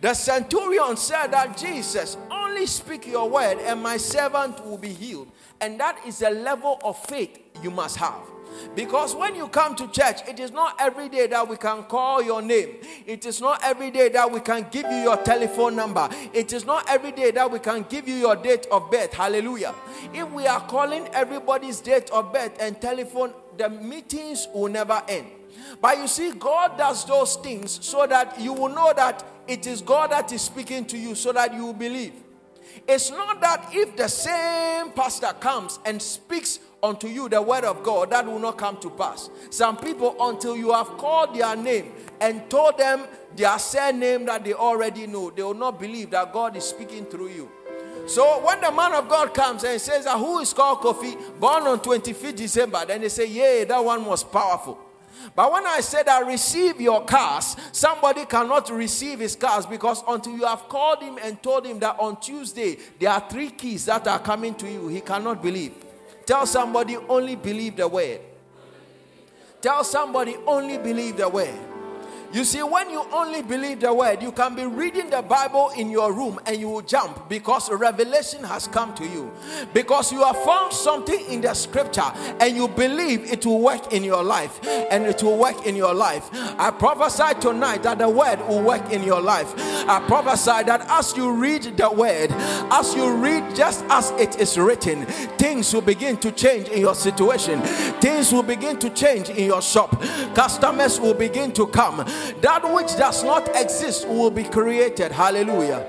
The 0.00 0.14
centurion 0.14 0.96
said 0.96 1.26
that 1.32 1.54
Jesus, 1.54 2.16
only 2.30 2.64
speak 2.64 3.06
your 3.06 3.28
word 3.28 3.58
and 3.58 3.82
my 3.82 3.98
servant 3.98 4.64
will 4.64 4.78
be 4.78 4.94
healed. 4.94 5.30
And 5.60 5.78
that 5.80 6.00
is 6.06 6.20
the 6.20 6.30
level 6.30 6.80
of 6.82 6.98
faith 7.04 7.38
you 7.62 7.70
must 7.70 7.98
have. 7.98 8.22
Because 8.74 9.14
when 9.14 9.34
you 9.34 9.48
come 9.48 9.74
to 9.76 9.88
church, 9.88 10.20
it 10.28 10.38
is 10.38 10.52
not 10.52 10.76
every 10.78 11.08
day 11.08 11.26
that 11.26 11.48
we 11.48 11.56
can 11.56 11.82
call 11.84 12.22
your 12.22 12.42
name. 12.42 12.76
It 13.06 13.26
is 13.26 13.40
not 13.40 13.60
every 13.64 13.90
day 13.90 14.08
that 14.10 14.30
we 14.30 14.40
can 14.40 14.66
give 14.70 14.86
you 14.86 14.98
your 14.98 15.16
telephone 15.16 15.74
number. 15.74 16.08
It 16.32 16.52
is 16.52 16.64
not 16.64 16.88
every 16.88 17.12
day 17.12 17.30
that 17.32 17.50
we 17.50 17.58
can 17.58 17.84
give 17.88 18.06
you 18.06 18.14
your 18.14 18.36
date 18.36 18.66
of 18.70 18.90
birth. 18.90 19.12
Hallelujah. 19.14 19.74
If 20.12 20.30
we 20.30 20.46
are 20.46 20.60
calling 20.60 21.08
everybody's 21.08 21.80
date 21.80 22.10
of 22.10 22.32
birth 22.32 22.56
and 22.60 22.80
telephone, 22.80 23.32
the 23.56 23.68
meetings 23.68 24.46
will 24.54 24.68
never 24.68 25.02
end. 25.08 25.26
But 25.80 25.98
you 25.98 26.06
see, 26.06 26.32
God 26.32 26.78
does 26.78 27.04
those 27.04 27.36
things 27.36 27.84
so 27.84 28.06
that 28.06 28.40
you 28.40 28.52
will 28.52 28.68
know 28.68 28.92
that 28.94 29.24
it 29.46 29.66
is 29.66 29.80
God 29.80 30.12
that 30.12 30.30
is 30.32 30.42
speaking 30.42 30.84
to 30.86 30.98
you, 30.98 31.14
so 31.14 31.32
that 31.32 31.54
you 31.54 31.66
will 31.66 31.72
believe. 31.72 32.12
It's 32.86 33.10
not 33.10 33.40
that 33.40 33.70
if 33.72 33.96
the 33.96 34.08
same 34.08 34.90
pastor 34.92 35.32
comes 35.40 35.78
and 35.84 36.00
speaks 36.00 36.60
unto 36.82 37.08
you 37.08 37.28
the 37.28 37.40
word 37.40 37.64
of 37.64 37.82
God, 37.82 38.10
that 38.10 38.26
will 38.26 38.38
not 38.38 38.58
come 38.58 38.78
to 38.78 38.90
pass. 38.90 39.30
Some 39.50 39.76
people, 39.76 40.16
until 40.20 40.56
you 40.56 40.72
have 40.72 40.86
called 40.98 41.34
their 41.34 41.56
name 41.56 41.92
and 42.20 42.48
told 42.50 42.78
them 42.78 43.06
their 43.36 43.58
surname 43.58 44.26
that 44.26 44.44
they 44.44 44.54
already 44.54 45.06
know, 45.06 45.30
they 45.30 45.42
will 45.42 45.54
not 45.54 45.80
believe 45.80 46.10
that 46.10 46.32
God 46.32 46.56
is 46.56 46.64
speaking 46.64 47.04
through 47.06 47.28
you. 47.28 47.50
So 48.06 48.44
when 48.44 48.60
the 48.60 48.72
man 48.72 48.94
of 48.94 49.08
God 49.08 49.34
comes 49.34 49.64
and 49.64 49.78
says, 49.80 50.06
Who 50.06 50.38
is 50.38 50.52
called 50.52 50.80
Kofi, 50.80 51.38
born 51.38 51.64
on 51.64 51.80
25th 51.80 52.36
December, 52.36 52.84
then 52.86 53.02
they 53.02 53.08
say, 53.10 53.26
Yeah, 53.26 53.64
that 53.64 53.84
one 53.84 54.04
was 54.06 54.24
powerful. 54.24 54.78
But 55.34 55.52
when 55.52 55.66
I 55.66 55.80
said 55.80 56.08
I 56.08 56.20
receive 56.20 56.80
your 56.80 57.04
cars, 57.04 57.56
somebody 57.72 58.24
cannot 58.24 58.70
receive 58.70 59.18
his 59.18 59.36
cars 59.36 59.66
because 59.66 60.02
until 60.08 60.36
you 60.36 60.46
have 60.46 60.68
called 60.68 61.02
him 61.02 61.18
and 61.22 61.42
told 61.42 61.66
him 61.66 61.78
that 61.80 61.98
on 61.98 62.20
Tuesday 62.20 62.78
there 62.98 63.10
are 63.10 63.28
three 63.28 63.50
keys 63.50 63.86
that 63.86 64.06
are 64.06 64.20
coming 64.20 64.54
to 64.54 64.70
you, 64.70 64.88
he 64.88 65.00
cannot 65.00 65.42
believe. 65.42 65.74
Tell 66.28 66.44
somebody 66.44 66.94
only 67.08 67.36
believe 67.36 67.76
the 67.76 67.88
word. 67.88 68.20
Tell 69.62 69.82
somebody 69.82 70.36
only 70.46 70.76
believe 70.76 71.16
the 71.16 71.26
word. 71.26 71.54
You 72.30 72.44
see, 72.44 72.62
when 72.62 72.90
you 72.90 73.02
only 73.10 73.40
believe 73.40 73.80
the 73.80 73.92
word, 73.92 74.20
you 74.20 74.32
can 74.32 74.54
be 74.54 74.64
reading 74.66 75.08
the 75.08 75.22
Bible 75.22 75.70
in 75.76 75.88
your 75.90 76.12
room 76.12 76.38
and 76.44 76.58
you 76.58 76.68
will 76.68 76.82
jump 76.82 77.26
because 77.26 77.70
revelation 77.70 78.44
has 78.44 78.68
come 78.68 78.94
to 78.96 79.06
you. 79.06 79.32
Because 79.72 80.12
you 80.12 80.22
have 80.22 80.36
found 80.44 80.74
something 80.74 81.24
in 81.30 81.40
the 81.40 81.54
scripture 81.54 82.12
and 82.38 82.54
you 82.54 82.68
believe 82.68 83.32
it 83.32 83.46
will 83.46 83.60
work 83.60 83.94
in 83.94 84.04
your 84.04 84.22
life 84.22 84.60
and 84.66 85.06
it 85.06 85.22
will 85.22 85.38
work 85.38 85.66
in 85.66 85.74
your 85.74 85.94
life. 85.94 86.28
I 86.58 86.70
prophesy 86.70 87.40
tonight 87.40 87.82
that 87.84 87.98
the 87.98 88.08
word 88.10 88.40
will 88.46 88.62
work 88.62 88.92
in 88.92 89.02
your 89.04 89.22
life. 89.22 89.54
I 89.88 90.04
prophesy 90.06 90.64
that 90.64 90.82
as 90.90 91.16
you 91.16 91.32
read 91.32 91.62
the 91.62 91.90
word, 91.90 92.30
as 92.70 92.94
you 92.94 93.10
read 93.16 93.56
just 93.56 93.84
as 93.88 94.10
it 94.12 94.38
is 94.38 94.58
written, 94.58 95.06
things 95.38 95.72
will 95.72 95.80
begin 95.80 96.18
to 96.18 96.30
change 96.32 96.68
in 96.68 96.80
your 96.80 96.94
situation, 96.94 97.62
things 98.02 98.32
will 98.32 98.42
begin 98.42 98.78
to 98.80 98.90
change 98.90 99.30
in 99.30 99.46
your 99.46 99.62
shop, 99.62 99.98
customers 100.34 101.00
will 101.00 101.14
begin 101.14 101.52
to 101.52 101.66
come 101.68 102.04
that 102.40 102.62
which 102.72 102.96
does 102.96 103.24
not 103.24 103.48
exist 103.54 104.06
will 104.08 104.30
be 104.30 104.44
created. 104.44 105.12
Hallelujah. 105.12 105.86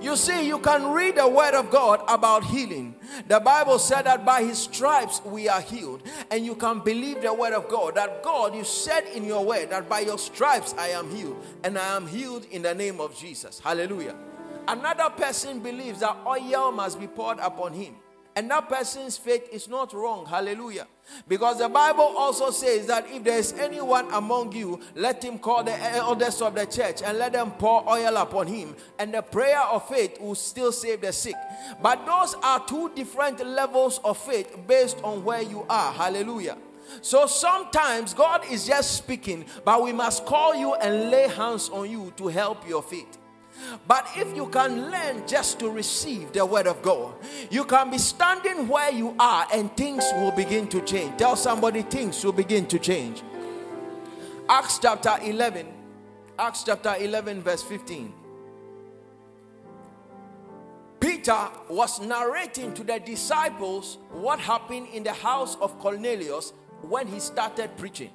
You 0.00 0.16
see, 0.16 0.46
you 0.46 0.58
can 0.58 0.92
read 0.92 1.16
the 1.16 1.28
word 1.28 1.52
of 1.52 1.70
God 1.70 2.02
about 2.08 2.42
healing. 2.44 2.94
The 3.28 3.38
Bible 3.38 3.78
said 3.78 4.06
that 4.06 4.24
by 4.24 4.42
his 4.42 4.58
stripes 4.58 5.20
we 5.26 5.46
are 5.46 5.60
healed. 5.60 6.02
And 6.30 6.46
you 6.46 6.54
can 6.54 6.80
believe 6.80 7.20
the 7.20 7.34
word 7.34 7.52
of 7.52 7.68
God 7.68 7.96
that 7.96 8.22
God, 8.22 8.54
you 8.54 8.64
said 8.64 9.04
in 9.14 9.24
your 9.24 9.44
word 9.44 9.68
that 9.70 9.90
by 9.90 10.00
your 10.00 10.16
stripes 10.16 10.74
I 10.78 10.88
am 10.88 11.14
healed. 11.14 11.44
And 11.64 11.76
I 11.76 11.96
am 11.96 12.06
healed 12.06 12.46
in 12.50 12.62
the 12.62 12.74
name 12.74 12.98
of 12.98 13.14
Jesus. 13.14 13.60
Hallelujah. 13.60 14.16
Another 14.66 15.10
person 15.10 15.60
believes 15.60 16.00
that 16.00 16.16
oil 16.26 16.72
must 16.72 16.98
be 16.98 17.06
poured 17.06 17.38
upon 17.38 17.74
him. 17.74 17.96
And 18.36 18.50
that 18.50 18.70
person's 18.70 19.18
faith 19.18 19.48
is 19.52 19.68
not 19.68 19.92
wrong. 19.92 20.24
Hallelujah. 20.24 20.86
Because 21.28 21.58
the 21.58 21.68
Bible 21.68 22.02
also 22.16 22.50
says 22.50 22.86
that 22.86 23.06
if 23.08 23.24
there 23.24 23.38
is 23.38 23.52
anyone 23.54 24.12
among 24.12 24.52
you, 24.52 24.80
let 24.94 25.22
him 25.24 25.38
call 25.38 25.64
the 25.64 25.76
elders 25.94 26.40
of 26.42 26.54
the 26.54 26.66
church 26.66 27.02
and 27.02 27.18
let 27.18 27.32
them 27.32 27.50
pour 27.52 27.88
oil 27.88 28.16
upon 28.16 28.46
him. 28.46 28.74
And 28.98 29.14
the 29.14 29.22
prayer 29.22 29.60
of 29.60 29.88
faith 29.88 30.20
will 30.20 30.34
still 30.34 30.72
save 30.72 31.00
the 31.00 31.12
sick. 31.12 31.36
But 31.82 32.04
those 32.06 32.34
are 32.42 32.64
two 32.66 32.90
different 32.94 33.44
levels 33.46 34.00
of 34.04 34.18
faith 34.18 34.56
based 34.66 34.98
on 35.02 35.24
where 35.24 35.42
you 35.42 35.66
are. 35.68 35.92
Hallelujah. 35.92 36.56
So 37.02 37.26
sometimes 37.26 38.14
God 38.14 38.44
is 38.50 38.66
just 38.66 38.96
speaking, 38.96 39.44
but 39.64 39.82
we 39.82 39.92
must 39.92 40.26
call 40.26 40.54
you 40.54 40.74
and 40.74 41.10
lay 41.10 41.28
hands 41.28 41.68
on 41.68 41.88
you 41.90 42.12
to 42.16 42.28
help 42.28 42.68
your 42.68 42.82
faith. 42.82 43.19
But 43.86 44.06
if 44.16 44.34
you 44.34 44.46
can 44.48 44.90
learn 44.90 45.26
just 45.26 45.58
to 45.60 45.70
receive 45.70 46.32
the 46.32 46.44
word 46.44 46.66
of 46.66 46.82
God, 46.82 47.14
you 47.50 47.64
can 47.64 47.90
be 47.90 47.98
standing 47.98 48.68
where 48.68 48.92
you 48.92 49.14
are 49.18 49.46
and 49.52 49.74
things 49.76 50.04
will 50.14 50.32
begin 50.32 50.68
to 50.68 50.80
change. 50.82 51.16
Tell 51.18 51.36
somebody 51.36 51.82
things 51.82 52.24
will 52.24 52.32
begin 52.32 52.66
to 52.66 52.78
change. 52.78 53.22
Acts 54.48 54.78
chapter 54.78 55.16
11, 55.22 55.66
Acts 56.38 56.64
chapter 56.64 56.96
11, 56.98 57.42
verse 57.42 57.62
15. 57.62 58.14
Peter 60.98 61.48
was 61.68 62.00
narrating 62.00 62.74
to 62.74 62.84
the 62.84 62.98
disciples 62.98 63.98
what 64.10 64.38
happened 64.38 64.86
in 64.92 65.02
the 65.02 65.12
house 65.12 65.56
of 65.60 65.78
Cornelius 65.78 66.52
when 66.82 67.06
he 67.06 67.18
started 67.18 67.74
preaching. 67.76 68.10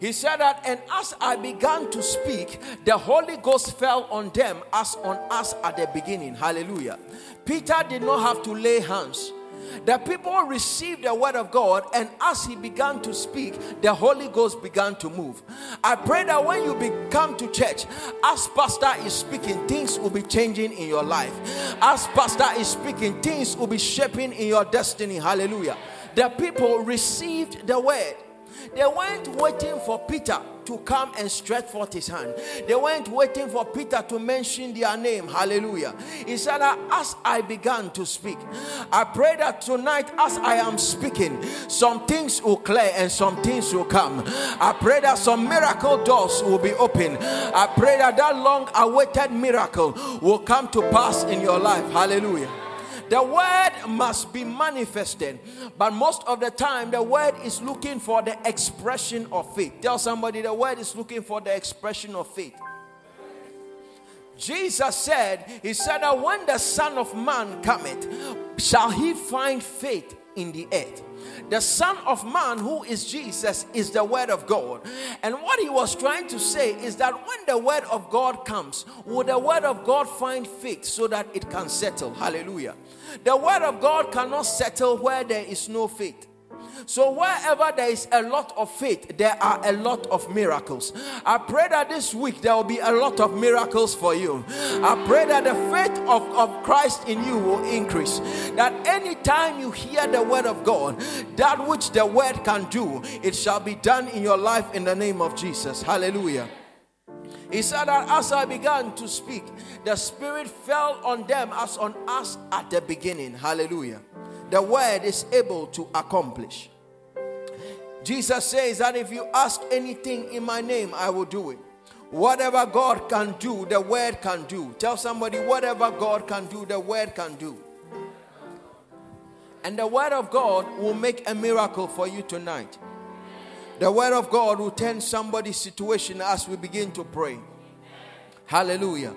He 0.00 0.12
said 0.12 0.38
that, 0.38 0.62
and 0.64 0.80
as 0.90 1.14
I 1.20 1.36
began 1.36 1.90
to 1.90 2.02
speak, 2.02 2.58
the 2.86 2.96
Holy 2.96 3.36
Ghost 3.36 3.78
fell 3.78 4.04
on 4.04 4.30
them 4.30 4.58
as 4.72 4.96
on 4.96 5.18
us 5.30 5.54
at 5.62 5.76
the 5.76 5.88
beginning. 5.92 6.34
Hallelujah. 6.34 6.98
Peter 7.44 7.76
did 7.86 8.02
not 8.02 8.22
have 8.22 8.42
to 8.44 8.52
lay 8.52 8.80
hands. 8.80 9.32
The 9.84 9.98
people 9.98 10.40
received 10.42 11.04
the 11.04 11.14
word 11.14 11.36
of 11.36 11.50
God, 11.50 11.84
and 11.94 12.08
as 12.20 12.44
he 12.46 12.56
began 12.56 13.02
to 13.02 13.12
speak, 13.12 13.82
the 13.82 13.94
Holy 13.94 14.28
Ghost 14.28 14.62
began 14.62 14.96
to 14.96 15.10
move. 15.10 15.42
I 15.84 15.96
pray 15.96 16.24
that 16.24 16.44
when 16.44 16.64
you 16.64 17.08
come 17.10 17.36
to 17.36 17.46
church, 17.48 17.84
as 18.24 18.48
Pastor 18.48 18.92
is 19.04 19.12
speaking, 19.12 19.68
things 19.68 19.98
will 19.98 20.10
be 20.10 20.22
changing 20.22 20.72
in 20.72 20.88
your 20.88 21.02
life. 21.02 21.32
As 21.82 22.06
Pastor 22.08 22.58
is 22.58 22.68
speaking, 22.68 23.20
things 23.20 23.54
will 23.56 23.66
be 23.66 23.78
shaping 23.78 24.32
in 24.32 24.48
your 24.48 24.64
destiny. 24.64 25.16
Hallelujah. 25.16 25.76
The 26.14 26.30
people 26.30 26.78
received 26.78 27.66
the 27.66 27.78
word. 27.78 28.14
They 28.74 28.86
weren't 28.86 29.28
waiting 29.36 29.78
for 29.80 29.98
Peter 29.98 30.38
to 30.66 30.78
come 30.78 31.12
and 31.18 31.30
stretch 31.30 31.66
forth 31.66 31.92
his 31.92 32.06
hand. 32.06 32.34
They 32.66 32.74
weren't 32.74 33.08
waiting 33.08 33.48
for 33.48 33.64
Peter 33.64 34.04
to 34.08 34.18
mention 34.18 34.72
their 34.72 34.96
name. 34.96 35.26
Hallelujah. 35.26 35.94
He 36.26 36.36
said 36.36 36.60
as 36.90 37.16
I 37.24 37.40
began 37.40 37.90
to 37.90 38.06
speak, 38.06 38.38
I 38.92 39.04
pray 39.04 39.36
that 39.36 39.62
tonight, 39.62 40.10
as 40.18 40.38
I 40.38 40.56
am 40.56 40.78
speaking, 40.78 41.42
some 41.68 42.06
things 42.06 42.42
will 42.42 42.58
clear 42.58 42.90
and 42.94 43.10
some 43.10 43.42
things 43.42 43.72
will 43.74 43.84
come. 43.84 44.22
I 44.60 44.76
pray 44.78 45.00
that 45.00 45.18
some 45.18 45.48
miracle 45.48 46.04
doors 46.04 46.42
will 46.42 46.58
be 46.58 46.72
open. 46.74 47.16
I 47.18 47.66
pray 47.76 47.98
that 47.98 48.16
that 48.16 48.36
long 48.36 48.68
awaited 48.74 49.32
miracle 49.32 49.96
will 50.20 50.38
come 50.38 50.68
to 50.68 50.82
pass 50.90 51.24
in 51.24 51.40
your 51.40 51.58
life. 51.58 51.90
Hallelujah. 51.90 52.48
The 53.10 53.20
word 53.20 53.88
must 53.88 54.32
be 54.32 54.44
manifested, 54.44 55.40
but 55.76 55.92
most 55.92 56.22
of 56.28 56.38
the 56.38 56.48
time, 56.48 56.92
the 56.92 57.02
word 57.02 57.34
is 57.42 57.60
looking 57.60 57.98
for 57.98 58.22
the 58.22 58.38
expression 58.48 59.26
of 59.32 59.52
faith. 59.52 59.72
Tell 59.80 59.98
somebody 59.98 60.42
the 60.42 60.54
word 60.54 60.78
is 60.78 60.94
looking 60.94 61.22
for 61.22 61.40
the 61.40 61.52
expression 61.52 62.14
of 62.14 62.28
faith. 62.28 62.54
Jesus 64.38 64.94
said, 64.94 65.44
He 65.60 65.72
said 65.72 65.98
that 65.98 66.22
when 66.22 66.46
the 66.46 66.58
Son 66.58 66.98
of 66.98 67.12
Man 67.16 67.60
cometh, 67.64 68.06
shall 68.56 68.90
he 68.90 69.12
find 69.14 69.60
faith 69.60 70.14
in 70.36 70.52
the 70.52 70.66
earth? 70.72 71.02
The 71.48 71.60
Son 71.60 71.96
of 72.06 72.24
Man, 72.24 72.58
who 72.58 72.84
is 72.84 73.04
Jesus, 73.04 73.66
is 73.74 73.90
the 73.90 74.04
Word 74.04 74.30
of 74.30 74.46
God. 74.46 74.82
And 75.22 75.34
what 75.36 75.58
he 75.60 75.68
was 75.68 75.94
trying 75.94 76.28
to 76.28 76.38
say 76.38 76.74
is 76.82 76.96
that 76.96 77.12
when 77.12 77.38
the 77.46 77.58
Word 77.58 77.84
of 77.90 78.08
God 78.10 78.44
comes, 78.44 78.86
will 79.04 79.24
the 79.24 79.38
Word 79.38 79.64
of 79.64 79.84
God 79.84 80.08
find 80.08 80.46
faith 80.46 80.84
so 80.84 81.06
that 81.08 81.26
it 81.34 81.50
can 81.50 81.68
settle? 81.68 82.14
Hallelujah. 82.14 82.74
The 83.24 83.36
Word 83.36 83.62
of 83.62 83.80
God 83.80 84.12
cannot 84.12 84.42
settle 84.42 84.96
where 84.96 85.24
there 85.24 85.44
is 85.44 85.68
no 85.68 85.88
faith. 85.88 86.26
So, 86.86 87.12
wherever 87.12 87.72
there 87.76 87.90
is 87.90 88.08
a 88.12 88.22
lot 88.22 88.52
of 88.56 88.70
faith, 88.70 89.16
there 89.16 89.36
are 89.42 89.60
a 89.64 89.72
lot 89.72 90.06
of 90.08 90.32
miracles. 90.34 90.92
I 91.24 91.38
pray 91.38 91.68
that 91.68 91.88
this 91.88 92.14
week 92.14 92.40
there 92.40 92.54
will 92.54 92.64
be 92.64 92.78
a 92.78 92.90
lot 92.92 93.20
of 93.20 93.38
miracles 93.38 93.94
for 93.94 94.14
you. 94.14 94.44
I 94.48 95.02
pray 95.06 95.26
that 95.26 95.44
the 95.44 95.54
faith 95.70 95.98
of, 96.08 96.22
of 96.34 96.62
Christ 96.62 97.08
in 97.08 97.24
you 97.24 97.38
will 97.38 97.64
increase. 97.64 98.20
That 98.56 98.86
anytime 98.86 99.60
you 99.60 99.70
hear 99.70 100.06
the 100.06 100.22
word 100.22 100.46
of 100.46 100.64
God, 100.64 101.00
that 101.36 101.66
which 101.66 101.90
the 101.90 102.06
word 102.06 102.44
can 102.44 102.64
do, 102.70 103.02
it 103.22 103.34
shall 103.34 103.60
be 103.60 103.74
done 103.76 104.08
in 104.08 104.22
your 104.22 104.38
life 104.38 104.74
in 104.74 104.84
the 104.84 104.94
name 104.94 105.20
of 105.20 105.36
Jesus. 105.36 105.82
Hallelujah. 105.82 106.48
He 107.50 107.62
said 107.62 107.86
that 107.86 108.08
as 108.08 108.30
I 108.30 108.44
began 108.44 108.94
to 108.94 109.08
speak, 109.08 109.44
the 109.84 109.96
Spirit 109.96 110.48
fell 110.48 111.00
on 111.04 111.26
them 111.26 111.50
as 111.52 111.76
on 111.76 111.94
us 112.06 112.38
at 112.52 112.70
the 112.70 112.80
beginning. 112.80 113.34
Hallelujah 113.34 114.00
the 114.50 114.60
word 114.60 115.04
is 115.04 115.24
able 115.32 115.68
to 115.68 115.88
accomplish. 115.94 116.69
Jesus 118.02 118.44
says 118.44 118.78
that 118.78 118.96
if 118.96 119.12
you 119.12 119.26
ask 119.34 119.60
anything 119.70 120.32
in 120.32 120.42
my 120.42 120.60
name, 120.60 120.94
I 120.94 121.10
will 121.10 121.24
do 121.26 121.50
it. 121.50 121.58
Whatever 122.10 122.66
God 122.66 123.08
can 123.08 123.34
do, 123.38 123.66
the 123.66 123.80
word 123.80 124.20
can 124.20 124.44
do. 124.44 124.74
Tell 124.78 124.96
somebody, 124.96 125.38
whatever 125.38 125.90
God 125.90 126.26
can 126.26 126.46
do, 126.46 126.66
the 126.66 126.80
word 126.80 127.14
can 127.14 127.36
do. 127.36 127.56
And 129.62 129.78
the 129.78 129.86
word 129.86 130.12
of 130.12 130.30
God 130.30 130.66
will 130.78 130.94
make 130.94 131.28
a 131.28 131.34
miracle 131.34 131.86
for 131.86 132.08
you 132.08 132.22
tonight. 132.22 132.78
The 133.78 133.90
word 133.90 134.12
of 134.12 134.30
God 134.30 134.58
will 134.58 134.70
turn 134.70 135.00
somebody's 135.00 135.56
situation 135.56 136.20
as 136.20 136.48
we 136.48 136.56
begin 136.56 136.90
to 136.92 137.04
pray. 137.04 137.38
Hallelujah. 138.46 139.14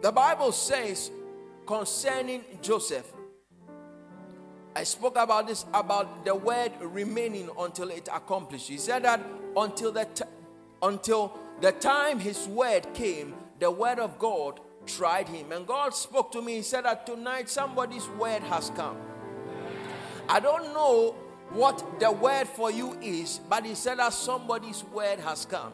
The 0.00 0.10
Bible 0.10 0.52
says 0.52 1.10
concerning 1.66 2.44
Joseph, 2.62 3.12
I 4.74 4.84
spoke 4.84 5.16
about 5.16 5.48
this 5.48 5.66
about 5.74 6.24
the 6.24 6.34
word 6.34 6.72
remaining 6.80 7.50
until 7.58 7.90
it 7.90 8.08
accomplished. 8.12 8.68
He 8.68 8.78
said 8.78 9.04
that 9.04 9.20
until 9.56 9.90
the 9.92 10.04
t- 10.04 10.24
until 10.82 11.38
the 11.60 11.72
time 11.72 12.20
his 12.20 12.46
word 12.46 12.94
came, 12.94 13.34
the 13.58 13.70
word 13.70 13.98
of 13.98 14.18
God 14.18 14.60
tried 14.86 15.28
him. 15.28 15.52
And 15.52 15.66
God 15.66 15.94
spoke 15.94 16.32
to 16.32 16.42
me. 16.42 16.56
He 16.56 16.62
said 16.62 16.84
that 16.84 17.04
tonight 17.06 17.50
somebody's 17.50 18.08
word 18.10 18.42
has 18.44 18.70
come. 18.70 18.96
I 20.28 20.40
don't 20.40 20.72
know 20.72 21.16
what 21.50 21.98
the 21.98 22.12
word 22.12 22.46
for 22.46 22.70
you 22.70 22.96
is, 23.02 23.40
but 23.48 23.66
he 23.66 23.74
said 23.74 23.98
that 23.98 24.12
somebody's 24.12 24.84
word 24.84 25.18
has 25.20 25.44
come. 25.44 25.72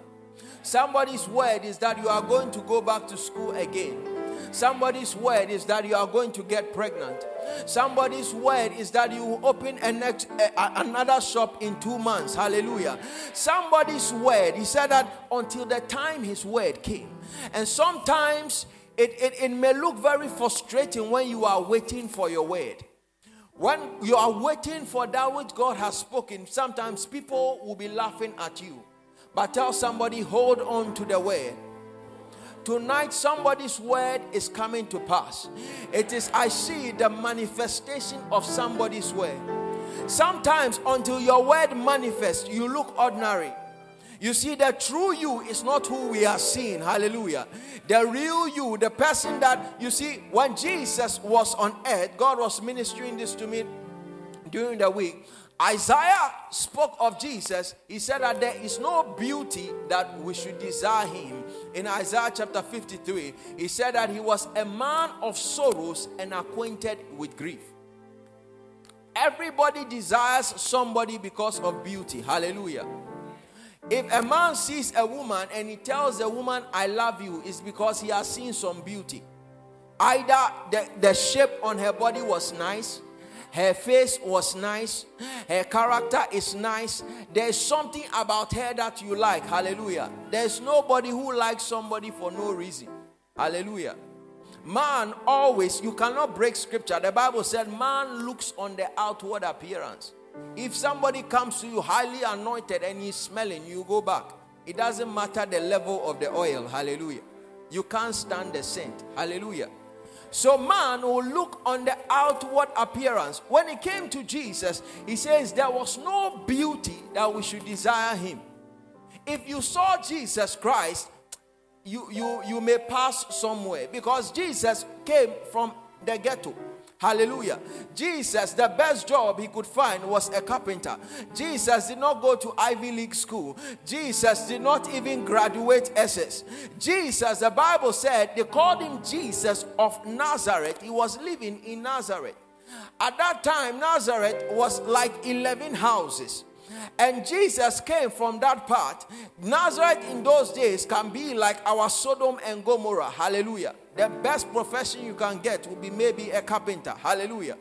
Somebody's 0.62 1.28
word 1.28 1.64
is 1.64 1.78
that 1.78 1.98
you 1.98 2.08
are 2.08 2.22
going 2.22 2.50
to 2.52 2.60
go 2.60 2.80
back 2.80 3.06
to 3.08 3.16
school 3.16 3.52
again. 3.52 4.15
Somebody's 4.52 5.14
word 5.14 5.50
is 5.50 5.64
that 5.66 5.86
you 5.86 5.94
are 5.94 6.06
going 6.06 6.32
to 6.32 6.42
get 6.42 6.72
pregnant. 6.72 7.26
Somebody's 7.66 8.32
word 8.32 8.72
is 8.78 8.90
that 8.92 9.12
you 9.12 9.24
will 9.24 9.46
open 9.46 9.78
a 9.78 9.92
next, 9.92 10.28
another 10.56 11.20
shop 11.20 11.62
in 11.62 11.78
two 11.80 11.98
months. 11.98 12.34
Hallelujah. 12.34 12.98
Somebody's 13.32 14.12
word, 14.12 14.54
he 14.54 14.64
said 14.64 14.88
that 14.88 15.26
until 15.30 15.66
the 15.66 15.80
time 15.80 16.22
his 16.22 16.44
word 16.44 16.82
came. 16.82 17.08
And 17.52 17.66
sometimes 17.66 18.66
it, 18.96 19.10
it, 19.20 19.34
it 19.42 19.50
may 19.50 19.74
look 19.74 19.98
very 19.98 20.28
frustrating 20.28 21.10
when 21.10 21.28
you 21.28 21.44
are 21.44 21.62
waiting 21.62 22.08
for 22.08 22.30
your 22.30 22.46
word. 22.46 22.84
When 23.58 23.80
you 24.02 24.16
are 24.16 24.30
waiting 24.30 24.84
for 24.84 25.06
that 25.06 25.34
which 25.34 25.54
God 25.54 25.78
has 25.78 25.96
spoken, 25.96 26.46
sometimes 26.46 27.06
people 27.06 27.60
will 27.64 27.76
be 27.76 27.88
laughing 27.88 28.34
at 28.38 28.62
you. 28.62 28.82
But 29.34 29.54
tell 29.54 29.72
somebody, 29.72 30.20
hold 30.20 30.60
on 30.60 30.94
to 30.94 31.04
the 31.04 31.18
word. 31.18 31.54
Tonight, 32.66 33.12
somebody's 33.12 33.78
word 33.78 34.22
is 34.32 34.48
coming 34.48 34.88
to 34.88 34.98
pass. 34.98 35.48
It 35.92 36.12
is, 36.12 36.32
I 36.34 36.48
see 36.48 36.90
the 36.90 37.08
manifestation 37.08 38.18
of 38.32 38.44
somebody's 38.44 39.12
word. 39.12 39.38
Sometimes, 40.08 40.80
until 40.84 41.20
your 41.20 41.44
word 41.44 41.76
manifests, 41.76 42.48
you 42.48 42.66
look 42.66 42.98
ordinary. 42.98 43.52
You 44.20 44.34
see, 44.34 44.56
the 44.56 44.74
true 44.80 45.14
you 45.14 45.42
is 45.42 45.62
not 45.62 45.86
who 45.86 46.08
we 46.08 46.26
are 46.26 46.40
seeing. 46.40 46.80
Hallelujah. 46.80 47.46
The 47.86 48.04
real 48.04 48.48
you, 48.48 48.76
the 48.78 48.90
person 48.90 49.38
that 49.38 49.76
you 49.78 49.92
see, 49.92 50.24
when 50.32 50.56
Jesus 50.56 51.20
was 51.22 51.54
on 51.54 51.72
earth, 51.86 52.16
God 52.16 52.40
was 52.40 52.60
ministering 52.60 53.16
this 53.16 53.36
to 53.36 53.46
me 53.46 53.62
during 54.50 54.78
the 54.78 54.90
week. 54.90 55.28
Isaiah 55.60 56.32
spoke 56.50 56.96
of 57.00 57.18
Jesus. 57.18 57.74
He 57.88 57.98
said 57.98 58.20
that 58.20 58.40
there 58.40 58.54
is 58.56 58.78
no 58.78 59.14
beauty 59.18 59.70
that 59.88 60.20
we 60.20 60.34
should 60.34 60.58
desire 60.58 61.06
him. 61.06 61.44
In 61.72 61.86
Isaiah 61.86 62.30
chapter 62.34 62.60
53, 62.60 63.32
he 63.56 63.68
said 63.68 63.94
that 63.94 64.10
he 64.10 64.20
was 64.20 64.48
a 64.54 64.64
man 64.66 65.10
of 65.22 65.38
sorrows 65.38 66.08
and 66.18 66.34
acquainted 66.34 66.98
with 67.16 67.36
grief. 67.36 67.60
Everybody 69.14 69.86
desires 69.86 70.52
somebody 70.58 71.16
because 71.16 71.58
of 71.60 71.82
beauty. 71.82 72.20
Hallelujah. 72.20 72.86
If 73.88 74.12
a 74.12 74.20
man 74.20 74.56
sees 74.56 74.92
a 74.94 75.06
woman 75.06 75.48
and 75.54 75.70
he 75.70 75.76
tells 75.76 76.18
the 76.18 76.28
woman, 76.28 76.64
I 76.72 76.86
love 76.86 77.22
you, 77.22 77.42
it's 77.46 77.62
because 77.62 78.00
he 78.00 78.08
has 78.08 78.28
seen 78.28 78.52
some 78.52 78.82
beauty. 78.82 79.22
Either 79.98 80.52
the, 80.70 80.88
the 81.00 81.14
shape 81.14 81.50
on 81.62 81.78
her 81.78 81.94
body 81.94 82.20
was 82.20 82.52
nice, 82.52 83.00
her 83.56 83.72
face 83.72 84.18
was 84.22 84.54
nice, 84.54 85.06
her 85.48 85.64
character 85.64 86.22
is 86.30 86.54
nice. 86.54 87.02
There's 87.32 87.56
something 87.56 88.04
about 88.14 88.52
her 88.52 88.74
that 88.74 89.00
you 89.00 89.16
like. 89.16 89.46
Hallelujah. 89.46 90.10
There's 90.30 90.60
nobody 90.60 91.08
who 91.08 91.34
likes 91.34 91.62
somebody 91.62 92.10
for 92.10 92.30
no 92.30 92.52
reason. 92.52 92.88
Hallelujah. 93.34 93.96
Man 94.62 95.14
always, 95.26 95.80
you 95.80 95.94
cannot 95.94 96.36
break 96.36 96.54
scripture. 96.54 97.00
The 97.00 97.10
Bible 97.10 97.42
said, 97.44 97.72
man 97.72 98.26
looks 98.26 98.52
on 98.58 98.76
the 98.76 98.90
outward 98.98 99.42
appearance. 99.42 100.12
If 100.54 100.76
somebody 100.76 101.22
comes 101.22 101.62
to 101.62 101.66
you 101.66 101.80
highly 101.80 102.24
anointed 102.24 102.82
and 102.82 103.00
he's 103.00 103.16
smelling, 103.16 103.64
you 103.66 103.86
go 103.88 104.02
back. 104.02 104.24
It 104.66 104.76
doesn't 104.76 105.12
matter 105.14 105.46
the 105.46 105.60
level 105.60 106.10
of 106.10 106.20
the 106.20 106.30
oil. 106.30 106.68
Hallelujah. 106.68 107.22
You 107.70 107.84
can't 107.84 108.14
stand 108.14 108.52
the 108.52 108.62
scent. 108.62 109.04
Hallelujah. 109.16 109.70
So 110.30 110.58
man 110.58 111.02
will 111.02 111.24
look 111.24 111.60
on 111.64 111.84
the 111.84 111.96
outward 112.10 112.68
appearance. 112.76 113.40
When 113.48 113.68
it 113.68 113.80
came 113.80 114.08
to 114.10 114.22
Jesus, 114.22 114.82
he 115.06 115.16
says 115.16 115.52
there 115.52 115.70
was 115.70 115.98
no 115.98 116.38
beauty 116.46 116.96
that 117.14 117.32
we 117.32 117.42
should 117.42 117.64
desire 117.64 118.16
him. 118.16 118.40
If 119.26 119.48
you 119.48 119.60
saw 119.60 120.00
Jesus 120.00 120.56
Christ, 120.56 121.08
you 121.84 122.08
you 122.10 122.42
you 122.46 122.60
may 122.60 122.78
pass 122.78 123.34
somewhere 123.34 123.88
because 123.90 124.32
Jesus 124.32 124.84
came 125.04 125.30
from 125.50 125.72
the 126.04 126.18
ghetto. 126.18 126.54
Hallelujah. 126.98 127.58
Jesus, 127.94 128.52
the 128.52 128.72
best 128.76 129.06
job 129.06 129.38
he 129.38 129.48
could 129.48 129.66
find 129.66 130.02
was 130.04 130.30
a 130.30 130.40
carpenter. 130.40 130.96
Jesus 131.34 131.88
did 131.88 131.98
not 131.98 132.22
go 132.22 132.36
to 132.36 132.54
Ivy 132.56 132.90
League 132.90 133.14
school. 133.14 133.58
Jesus 133.84 134.48
did 134.48 134.62
not 134.62 134.92
even 134.94 135.24
graduate 135.24 135.92
SS. 135.94 136.44
Jesus, 136.78 137.40
the 137.40 137.50
Bible 137.50 137.92
said, 137.92 138.30
they 138.34 138.44
called 138.44 138.80
him 138.82 139.04
Jesus 139.04 139.66
of 139.78 140.06
Nazareth. 140.06 140.80
He 140.80 140.88
was 140.88 141.18
living 141.20 141.62
in 141.64 141.82
Nazareth. 141.82 142.36
At 142.98 143.18
that 143.18 143.44
time, 143.44 143.78
Nazareth 143.78 144.46
was 144.52 144.80
like 144.80 145.12
11 145.26 145.74
houses. 145.74 146.44
And 146.98 147.26
Jesus 147.26 147.80
came 147.80 148.10
from 148.10 148.40
that 148.40 148.66
part. 148.66 149.06
Nazareth 149.42 150.10
in 150.10 150.22
those 150.22 150.50
days 150.50 150.86
can 150.86 151.10
be 151.10 151.34
like 151.34 151.58
our 151.66 151.90
Sodom 151.90 152.38
and 152.44 152.64
Gomorrah. 152.64 153.10
Hallelujah. 153.10 153.74
The 153.96 154.10
best 154.22 154.52
profession 154.52 155.04
you 155.04 155.14
can 155.14 155.38
get 155.38 155.66
will 155.66 155.76
be 155.76 155.88
maybe 155.90 156.30
a 156.30 156.42
carpenter. 156.42 156.94
Hallelujah. 156.98 157.56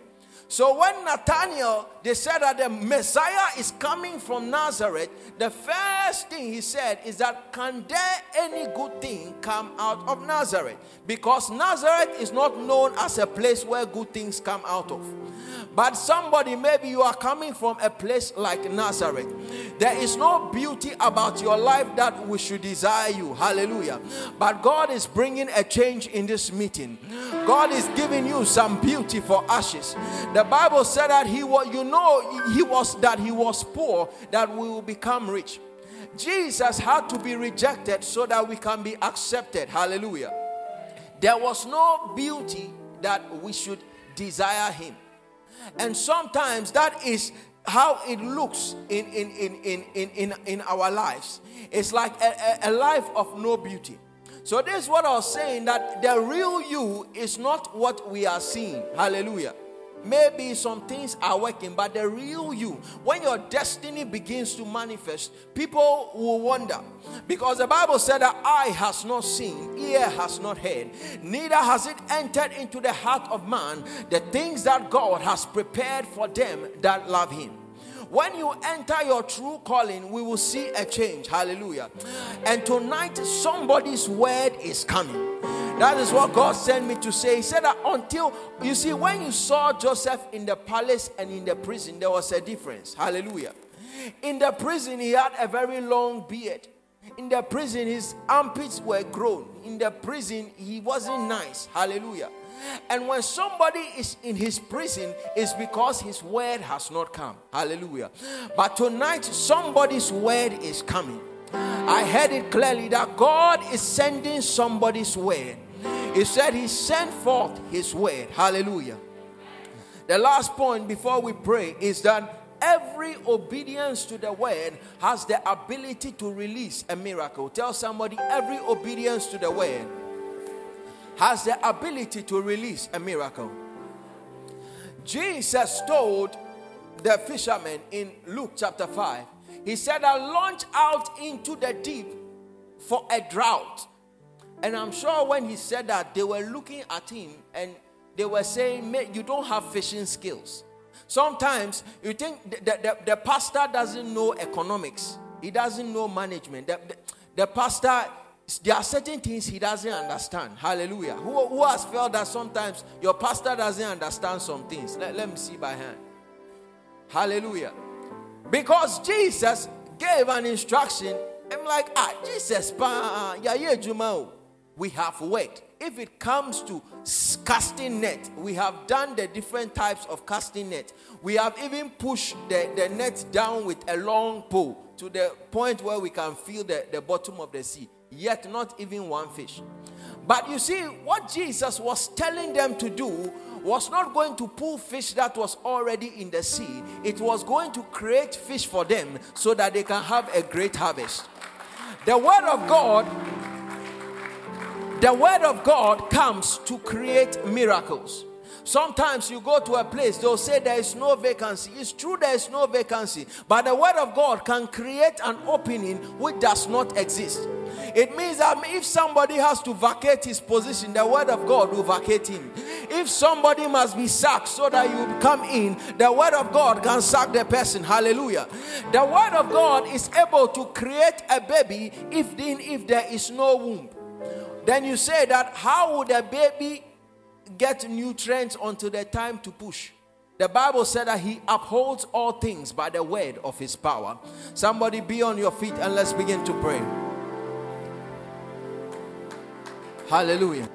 So 0.47 0.79
when 0.79 1.05
Nathaniel 1.05 1.89
they 2.05 2.13
said 2.13 2.37
that 2.37 2.59
the 2.59 2.69
Messiah 2.69 3.57
is 3.57 3.73
coming 3.79 4.19
from 4.19 4.51
Nazareth, 4.51 5.09
the 5.39 5.49
first 5.49 6.29
thing 6.29 6.53
he 6.53 6.61
said 6.61 6.99
is 7.03 7.17
that 7.17 7.51
can 7.51 7.83
there 7.87 8.21
any 8.37 8.71
good 8.75 9.01
thing 9.01 9.33
come 9.41 9.71
out 9.79 10.07
of 10.07 10.23
Nazareth? 10.27 10.77
Because 11.07 11.49
Nazareth 11.49 12.21
is 12.21 12.31
not 12.31 12.59
known 12.59 12.93
as 12.99 13.17
a 13.17 13.25
place 13.25 13.65
where 13.65 13.87
good 13.87 14.13
things 14.13 14.39
come 14.39 14.61
out 14.67 14.91
of. 14.91 15.03
But 15.75 15.97
somebody, 15.97 16.55
maybe 16.55 16.87
you 16.89 17.01
are 17.01 17.15
coming 17.15 17.53
from 17.53 17.77
a 17.81 17.89
place 17.89 18.31
like 18.37 18.71
Nazareth. 18.71 19.27
There 19.77 19.97
is 19.97 20.15
no 20.15 20.49
beauty 20.53 20.91
about 21.01 21.41
your 21.41 21.57
life 21.57 21.93
that 21.97 22.27
we 22.27 22.37
should 22.37 22.61
desire 22.61 23.11
you. 23.11 23.33
Hallelujah. 23.33 23.99
But 24.39 24.61
God 24.61 24.89
is 24.89 25.05
bringing 25.05 25.49
a 25.49 25.63
change 25.63 26.07
in 26.07 26.27
this 26.27 26.51
meeting. 26.51 26.97
God 27.45 27.71
is 27.71 27.89
giving 27.95 28.25
you 28.25 28.45
some 28.45 28.79
beauty 28.79 29.19
for 29.19 29.43
ashes. 29.49 29.95
The 30.35 30.43
Bible 30.43 30.83
said 30.83 31.07
that 31.11 31.27
he 31.27 31.45
was, 31.45 31.73
you 31.73 31.85
know, 31.85 32.51
he 32.51 32.61
was 32.61 32.99
that 32.99 33.19
he 33.19 33.31
was 33.31 33.63
poor, 33.63 34.09
that 34.31 34.53
we 34.53 34.67
will 34.67 34.81
become 34.81 35.29
rich. 35.29 35.61
Jesus 36.17 36.77
had 36.77 37.07
to 37.11 37.19
be 37.19 37.37
rejected 37.37 38.03
so 38.03 38.25
that 38.25 38.45
we 38.45 38.57
can 38.57 38.83
be 38.83 38.97
accepted. 39.01 39.69
Hallelujah. 39.69 40.33
There 41.21 41.37
was 41.37 41.65
no 41.65 42.11
beauty 42.17 42.69
that 43.01 43.41
we 43.41 43.53
should 43.53 43.79
desire 44.17 44.73
him. 44.73 44.97
And 45.79 45.95
sometimes 45.95 46.73
that 46.73 47.05
is 47.05 47.31
how 47.65 48.01
it 48.05 48.19
looks 48.19 48.75
in, 48.89 49.05
in, 49.05 49.31
in, 49.31 49.55
in, 49.63 49.83
in, 49.93 50.09
in, 50.09 50.33
in 50.47 50.61
our 50.63 50.91
lives. 50.91 51.39
It's 51.71 51.93
like 51.93 52.11
a, 52.21 52.59
a, 52.61 52.71
a 52.71 52.71
life 52.71 53.05
of 53.15 53.39
no 53.39 53.55
beauty. 53.55 53.97
So, 54.43 54.61
this 54.61 54.83
is 54.83 54.89
what 54.89 55.05
I 55.05 55.13
was 55.13 55.33
saying 55.33 55.63
that 55.65 56.01
the 56.01 56.19
real 56.19 56.61
you 56.61 57.07
is 57.13 57.39
not 57.39 57.73
what 57.73 58.11
we 58.11 58.25
are 58.25 58.41
seeing. 58.41 58.83
Hallelujah. 58.97 59.53
Maybe 60.05 60.53
some 60.53 60.87
things 60.87 61.17
are 61.21 61.39
working, 61.39 61.73
but 61.73 61.93
the 61.93 62.07
real 62.07 62.53
you, 62.53 62.73
when 63.03 63.23
your 63.23 63.37
destiny 63.37 64.03
begins 64.03 64.55
to 64.55 64.65
manifest, 64.65 65.31
people 65.53 66.11
will 66.13 66.41
wonder. 66.41 66.79
Because 67.27 67.57
the 67.57 67.67
Bible 67.67 67.99
said 67.99 68.19
that 68.19 68.39
eye 68.45 68.69
has 68.69 69.03
not 69.03 69.23
seen, 69.23 69.77
ear 69.77 70.09
has 70.09 70.39
not 70.39 70.57
heard, 70.57 70.89
neither 71.23 71.55
has 71.55 71.87
it 71.87 71.97
entered 72.09 72.51
into 72.53 72.79
the 72.79 72.93
heart 72.93 73.27
of 73.31 73.47
man 73.47 73.83
the 74.09 74.19
things 74.19 74.63
that 74.63 74.89
God 74.89 75.21
has 75.21 75.45
prepared 75.45 76.05
for 76.05 76.27
them 76.27 76.67
that 76.81 77.09
love 77.09 77.31
him. 77.31 77.51
When 78.09 78.35
you 78.37 78.53
enter 78.63 79.03
your 79.03 79.23
true 79.23 79.59
calling, 79.65 80.11
we 80.11 80.21
will 80.21 80.37
see 80.37 80.69
a 80.69 80.85
change. 80.85 81.27
Hallelujah. 81.27 81.89
And 82.45 82.65
tonight, 82.65 83.17
somebody's 83.17 84.07
word 84.07 84.53
is 84.61 84.83
coming. 84.83 85.41
That 85.79 85.97
is 85.97 86.13
what 86.13 86.31
God 86.31 86.53
sent 86.53 86.87
me 86.87 86.95
to 86.95 87.11
say. 87.11 87.35
He 87.37 87.41
said 87.41 87.65
that 87.65 87.77
until 87.85 88.33
you 88.61 88.73
see, 88.75 88.93
when 88.93 89.21
you 89.21 89.31
saw 89.31 89.73
Joseph 89.73 90.21
in 90.31 90.45
the 90.45 90.55
palace 90.55 91.11
and 91.19 91.29
in 91.29 91.43
the 91.43 91.55
prison, 91.55 91.99
there 91.99 92.09
was 92.09 92.31
a 92.31 92.39
difference. 92.39 92.93
Hallelujah. 92.93 93.53
In 94.21 94.39
the 94.39 94.51
prison, 94.51 94.99
he 94.99 95.11
had 95.11 95.33
a 95.37 95.47
very 95.47 95.81
long 95.81 96.25
beard. 96.29 96.65
In 97.17 97.27
the 97.27 97.41
prison, 97.41 97.87
his 97.87 98.15
armpits 98.29 98.79
were 98.79 99.03
grown. 99.03 99.47
In 99.65 99.77
the 99.77 99.91
prison, 99.91 100.51
he 100.55 100.79
wasn't 100.79 101.27
nice. 101.27 101.67
Hallelujah. 101.73 102.29
And 102.89 103.07
when 103.07 103.21
somebody 103.21 103.79
is 103.97 104.15
in 104.23 104.35
his 104.35 104.59
prison, 104.59 105.13
it's 105.35 105.53
because 105.53 106.01
his 106.01 106.23
word 106.23 106.61
has 106.61 106.89
not 106.89 107.11
come. 107.11 107.35
Hallelujah. 107.51 108.11
But 108.55 108.77
tonight, 108.77 109.25
somebody's 109.25 110.11
word 110.11 110.53
is 110.61 110.81
coming. 110.81 111.19
I 111.53 112.05
heard 112.05 112.31
it 112.31 112.49
clearly 112.49 112.87
that 112.89 113.15
God 113.17 113.61
is 113.73 113.81
sending 113.81 114.41
somebody's 114.41 115.15
word. 115.15 115.57
He 116.13 116.23
said 116.23 116.53
he 116.53 116.67
sent 116.67 117.11
forth 117.11 117.59
his 117.71 117.93
word. 117.93 118.29
Hallelujah. 118.31 118.97
The 120.07 120.17
last 120.17 120.53
point 120.53 120.87
before 120.87 121.21
we 121.21 121.33
pray 121.33 121.75
is 121.79 122.01
that 122.03 122.43
every 122.61 123.15
obedience 123.27 124.05
to 124.05 124.17
the 124.17 124.31
word 124.31 124.77
has 124.99 125.25
the 125.25 125.41
ability 125.49 126.11
to 126.13 126.31
release 126.31 126.85
a 126.89 126.95
miracle. 126.95 127.49
Tell 127.49 127.73
somebody 127.73 128.17
every 128.19 128.59
obedience 128.59 129.27
to 129.27 129.37
the 129.37 129.51
word 129.51 129.85
has 131.17 131.43
the 131.43 131.67
ability 131.67 132.23
to 132.23 132.41
release 132.41 132.89
a 132.93 132.99
miracle. 132.99 133.51
Jesus 135.03 135.81
told 135.87 136.37
the 137.03 137.17
fishermen 137.27 137.79
in 137.91 138.11
Luke 138.27 138.53
chapter 138.55 138.87
5, 138.87 139.25
he 139.63 139.75
said, 139.75 140.03
I 140.03 140.17
launch 140.17 140.63
out 140.73 141.19
into 141.21 141.55
the 141.55 141.73
deep 141.73 142.07
for 142.79 143.07
a 143.11 143.21
drought. 143.29 143.87
And 144.63 144.75
I'm 144.75 144.91
sure 144.91 145.27
when 145.27 145.49
he 145.49 145.55
said 145.55 145.87
that, 145.87 146.15
they 146.15 146.23
were 146.23 146.41
looking 146.41 146.83
at 146.89 147.09
him 147.09 147.31
and 147.53 147.71
they 148.15 148.25
were 148.25 148.43
saying, 148.43 148.95
You 149.13 149.23
don't 149.23 149.45
have 149.45 149.71
fishing 149.71 150.05
skills. 150.05 150.63
Sometimes 151.07 151.83
you 152.03 152.13
think 152.13 152.49
the, 152.49 152.57
the, 152.63 152.97
the 153.05 153.15
pastor 153.17 153.67
doesn't 153.71 154.11
know 154.13 154.33
economics, 154.33 155.17
he 155.41 155.51
doesn't 155.51 155.91
know 155.91 156.07
management. 156.07 156.67
The, 156.67 156.79
the, 156.87 156.95
the 157.35 157.47
pastor 157.47 158.05
there 158.61 158.75
are 158.75 158.83
certain 158.83 159.19
things 159.19 159.47
he 159.47 159.57
doesn't 159.57 159.91
understand. 159.91 160.51
Hallelujah. 160.57 161.15
Who, 161.15 161.47
who 161.47 161.63
has 161.65 161.83
felt 161.85 162.13
that 162.13 162.27
sometimes 162.27 162.83
your 163.01 163.15
pastor 163.15 163.55
doesn't 163.55 163.83
understand 163.83 164.41
some 164.41 164.67
things? 164.67 164.95
Let, 164.97 165.15
let 165.15 165.29
me 165.29 165.35
see 165.35 165.57
by 165.57 165.71
hand. 165.71 165.97
Hallelujah. 167.07 167.73
Because 168.51 168.99
Jesus 168.99 169.67
gave 169.97 170.29
an 170.29 170.45
instruction. 170.45 171.17
I'm 171.51 171.65
like, 171.65 171.89
ah, 171.95 172.13
Jesus, 172.23 172.71
we 174.77 174.89
have 174.89 175.19
worked. 175.21 175.61
If 175.79 175.99
it 175.99 176.19
comes 176.19 176.61
to 176.63 176.81
casting 177.45 178.01
net, 178.01 178.29
we 178.37 178.53
have 178.53 178.87
done 178.87 179.15
the 179.15 179.27
different 179.27 179.75
types 179.75 180.05
of 180.09 180.25
casting 180.25 180.69
net. 180.69 180.93
We 181.21 181.35
have 181.35 181.57
even 181.63 181.89
pushed 181.91 182.35
the, 182.49 182.69
the 182.75 182.89
net 182.89 183.25
down 183.31 183.65
with 183.65 183.83
a 183.89 183.97
long 183.97 184.43
pole 184.43 184.93
to 184.97 185.09
the 185.09 185.33
point 185.51 185.83
where 185.83 185.99
we 185.99 186.09
can 186.09 186.35
feel 186.35 186.63
the, 186.63 186.85
the 186.91 187.01
bottom 187.01 187.39
of 187.39 187.51
the 187.51 187.63
sea 187.63 187.89
yet 188.17 188.49
not 188.51 188.79
even 188.79 189.09
one 189.09 189.29
fish. 189.29 189.61
But 190.27 190.49
you 190.49 190.59
see, 190.59 190.81
what 190.81 191.31
Jesus 191.31 191.79
was 191.79 192.07
telling 192.09 192.53
them 192.53 192.75
to 192.77 192.89
do 192.89 193.31
was 193.63 193.89
not 193.89 194.13
going 194.13 194.35
to 194.37 194.47
pull 194.47 194.77
fish 194.77 195.13
that 195.13 195.35
was 195.37 195.57
already 195.65 196.07
in 196.21 196.29
the 196.29 196.43
sea, 196.43 196.83
it 197.03 197.19
was 197.19 197.43
going 197.43 197.71
to 197.73 197.83
create 197.83 198.35
fish 198.35 198.65
for 198.65 198.85
them 198.85 199.19
so 199.33 199.53
that 199.53 199.73
they 199.73 199.83
can 199.83 200.03
have 200.03 200.33
a 200.35 200.41
great 200.41 200.75
harvest. 200.75 201.25
The 202.05 202.17
Word 202.17 202.43
of 202.43 202.67
God. 202.67 203.05
The 205.05 205.13
word 205.13 205.43
of 205.43 205.63
God 205.63 206.09
comes 206.09 206.57
to 206.65 206.79
create 206.79 207.45
miracles. 207.45 208.25
Sometimes 208.63 209.29
you 209.29 209.39
go 209.39 209.59
to 209.59 209.73
a 209.73 209.83
place, 209.83 210.17
they'll 210.17 210.35
say 210.35 210.57
there 210.57 210.79
is 210.79 210.95
no 210.95 211.15
vacancy. 211.15 211.69
It's 211.75 211.91
true, 211.91 212.17
there 212.19 212.33
is 212.33 212.49
no 212.49 212.65
vacancy, 212.65 213.27
but 213.47 213.65
the 213.65 213.75
word 213.75 213.97
of 213.97 214.15
God 214.15 214.43
can 214.43 214.65
create 214.65 215.19
an 215.23 215.37
opening 215.45 215.97
which 216.17 216.39
does 216.39 216.67
not 216.67 216.97
exist. 216.97 217.47
It 217.95 218.17
means 218.17 218.39
that 218.39 218.59
if 218.65 218.83
somebody 218.83 219.35
has 219.35 219.61
to 219.61 219.75
vacate 219.75 220.25
his 220.25 220.39
position, 220.39 220.93
the 220.93 221.05
word 221.05 221.29
of 221.29 221.45
God 221.45 221.71
will 221.71 221.83
vacate 221.83 222.25
him. 222.25 222.51
If 222.89 223.07
somebody 223.07 223.67
must 223.67 223.95
be 223.95 224.07
sacked 224.07 224.47
so 224.47 224.71
that 224.71 224.89
you 224.89 225.19
come 225.19 225.43
in, 225.43 225.77
the 225.99 226.11
word 226.11 226.33
of 226.33 226.51
God 226.51 226.81
can 226.81 227.03
sack 227.03 227.31
the 227.31 227.45
person. 227.45 227.83
Hallelujah. 227.83 228.47
The 228.91 229.05
word 229.05 229.33
of 229.35 229.51
God 229.51 229.87
is 229.87 230.09
able 230.17 230.47
to 230.47 230.65
create 230.73 231.21
a 231.29 231.39
baby 231.39 231.91
if 232.09 232.35
then 232.35 232.59
if 232.59 232.87
there 232.87 233.05
is 233.11 233.29
no 233.29 233.55
womb. 233.55 233.89
Then 234.65 234.83
you 234.83 234.97
say 234.97 235.25
that 235.25 235.53
how 235.53 235.97
would 235.97 236.09
a 236.11 236.23
baby 236.23 236.83
get 237.57 237.89
nutrients 237.89 238.57
until 238.61 238.89
the 238.89 239.05
time 239.05 239.39
to 239.39 239.51
push? 239.51 239.91
The 240.37 240.49
Bible 240.49 240.83
said 240.83 241.07
that 241.07 241.19
he 241.19 241.39
upholds 241.47 242.05
all 242.05 242.33
things 242.33 242.73
by 242.73 242.89
the 242.89 243.01
word 243.01 243.39
of 243.43 243.57
his 243.57 243.75
power. 243.75 244.17
Somebody 244.53 244.99
be 244.99 245.21
on 245.21 245.37
your 245.37 245.51
feet 245.51 245.73
and 245.75 245.95
let's 245.95 246.11
begin 246.11 246.43
to 246.43 246.53
pray. 246.61 246.81
Hallelujah. 250.09 250.69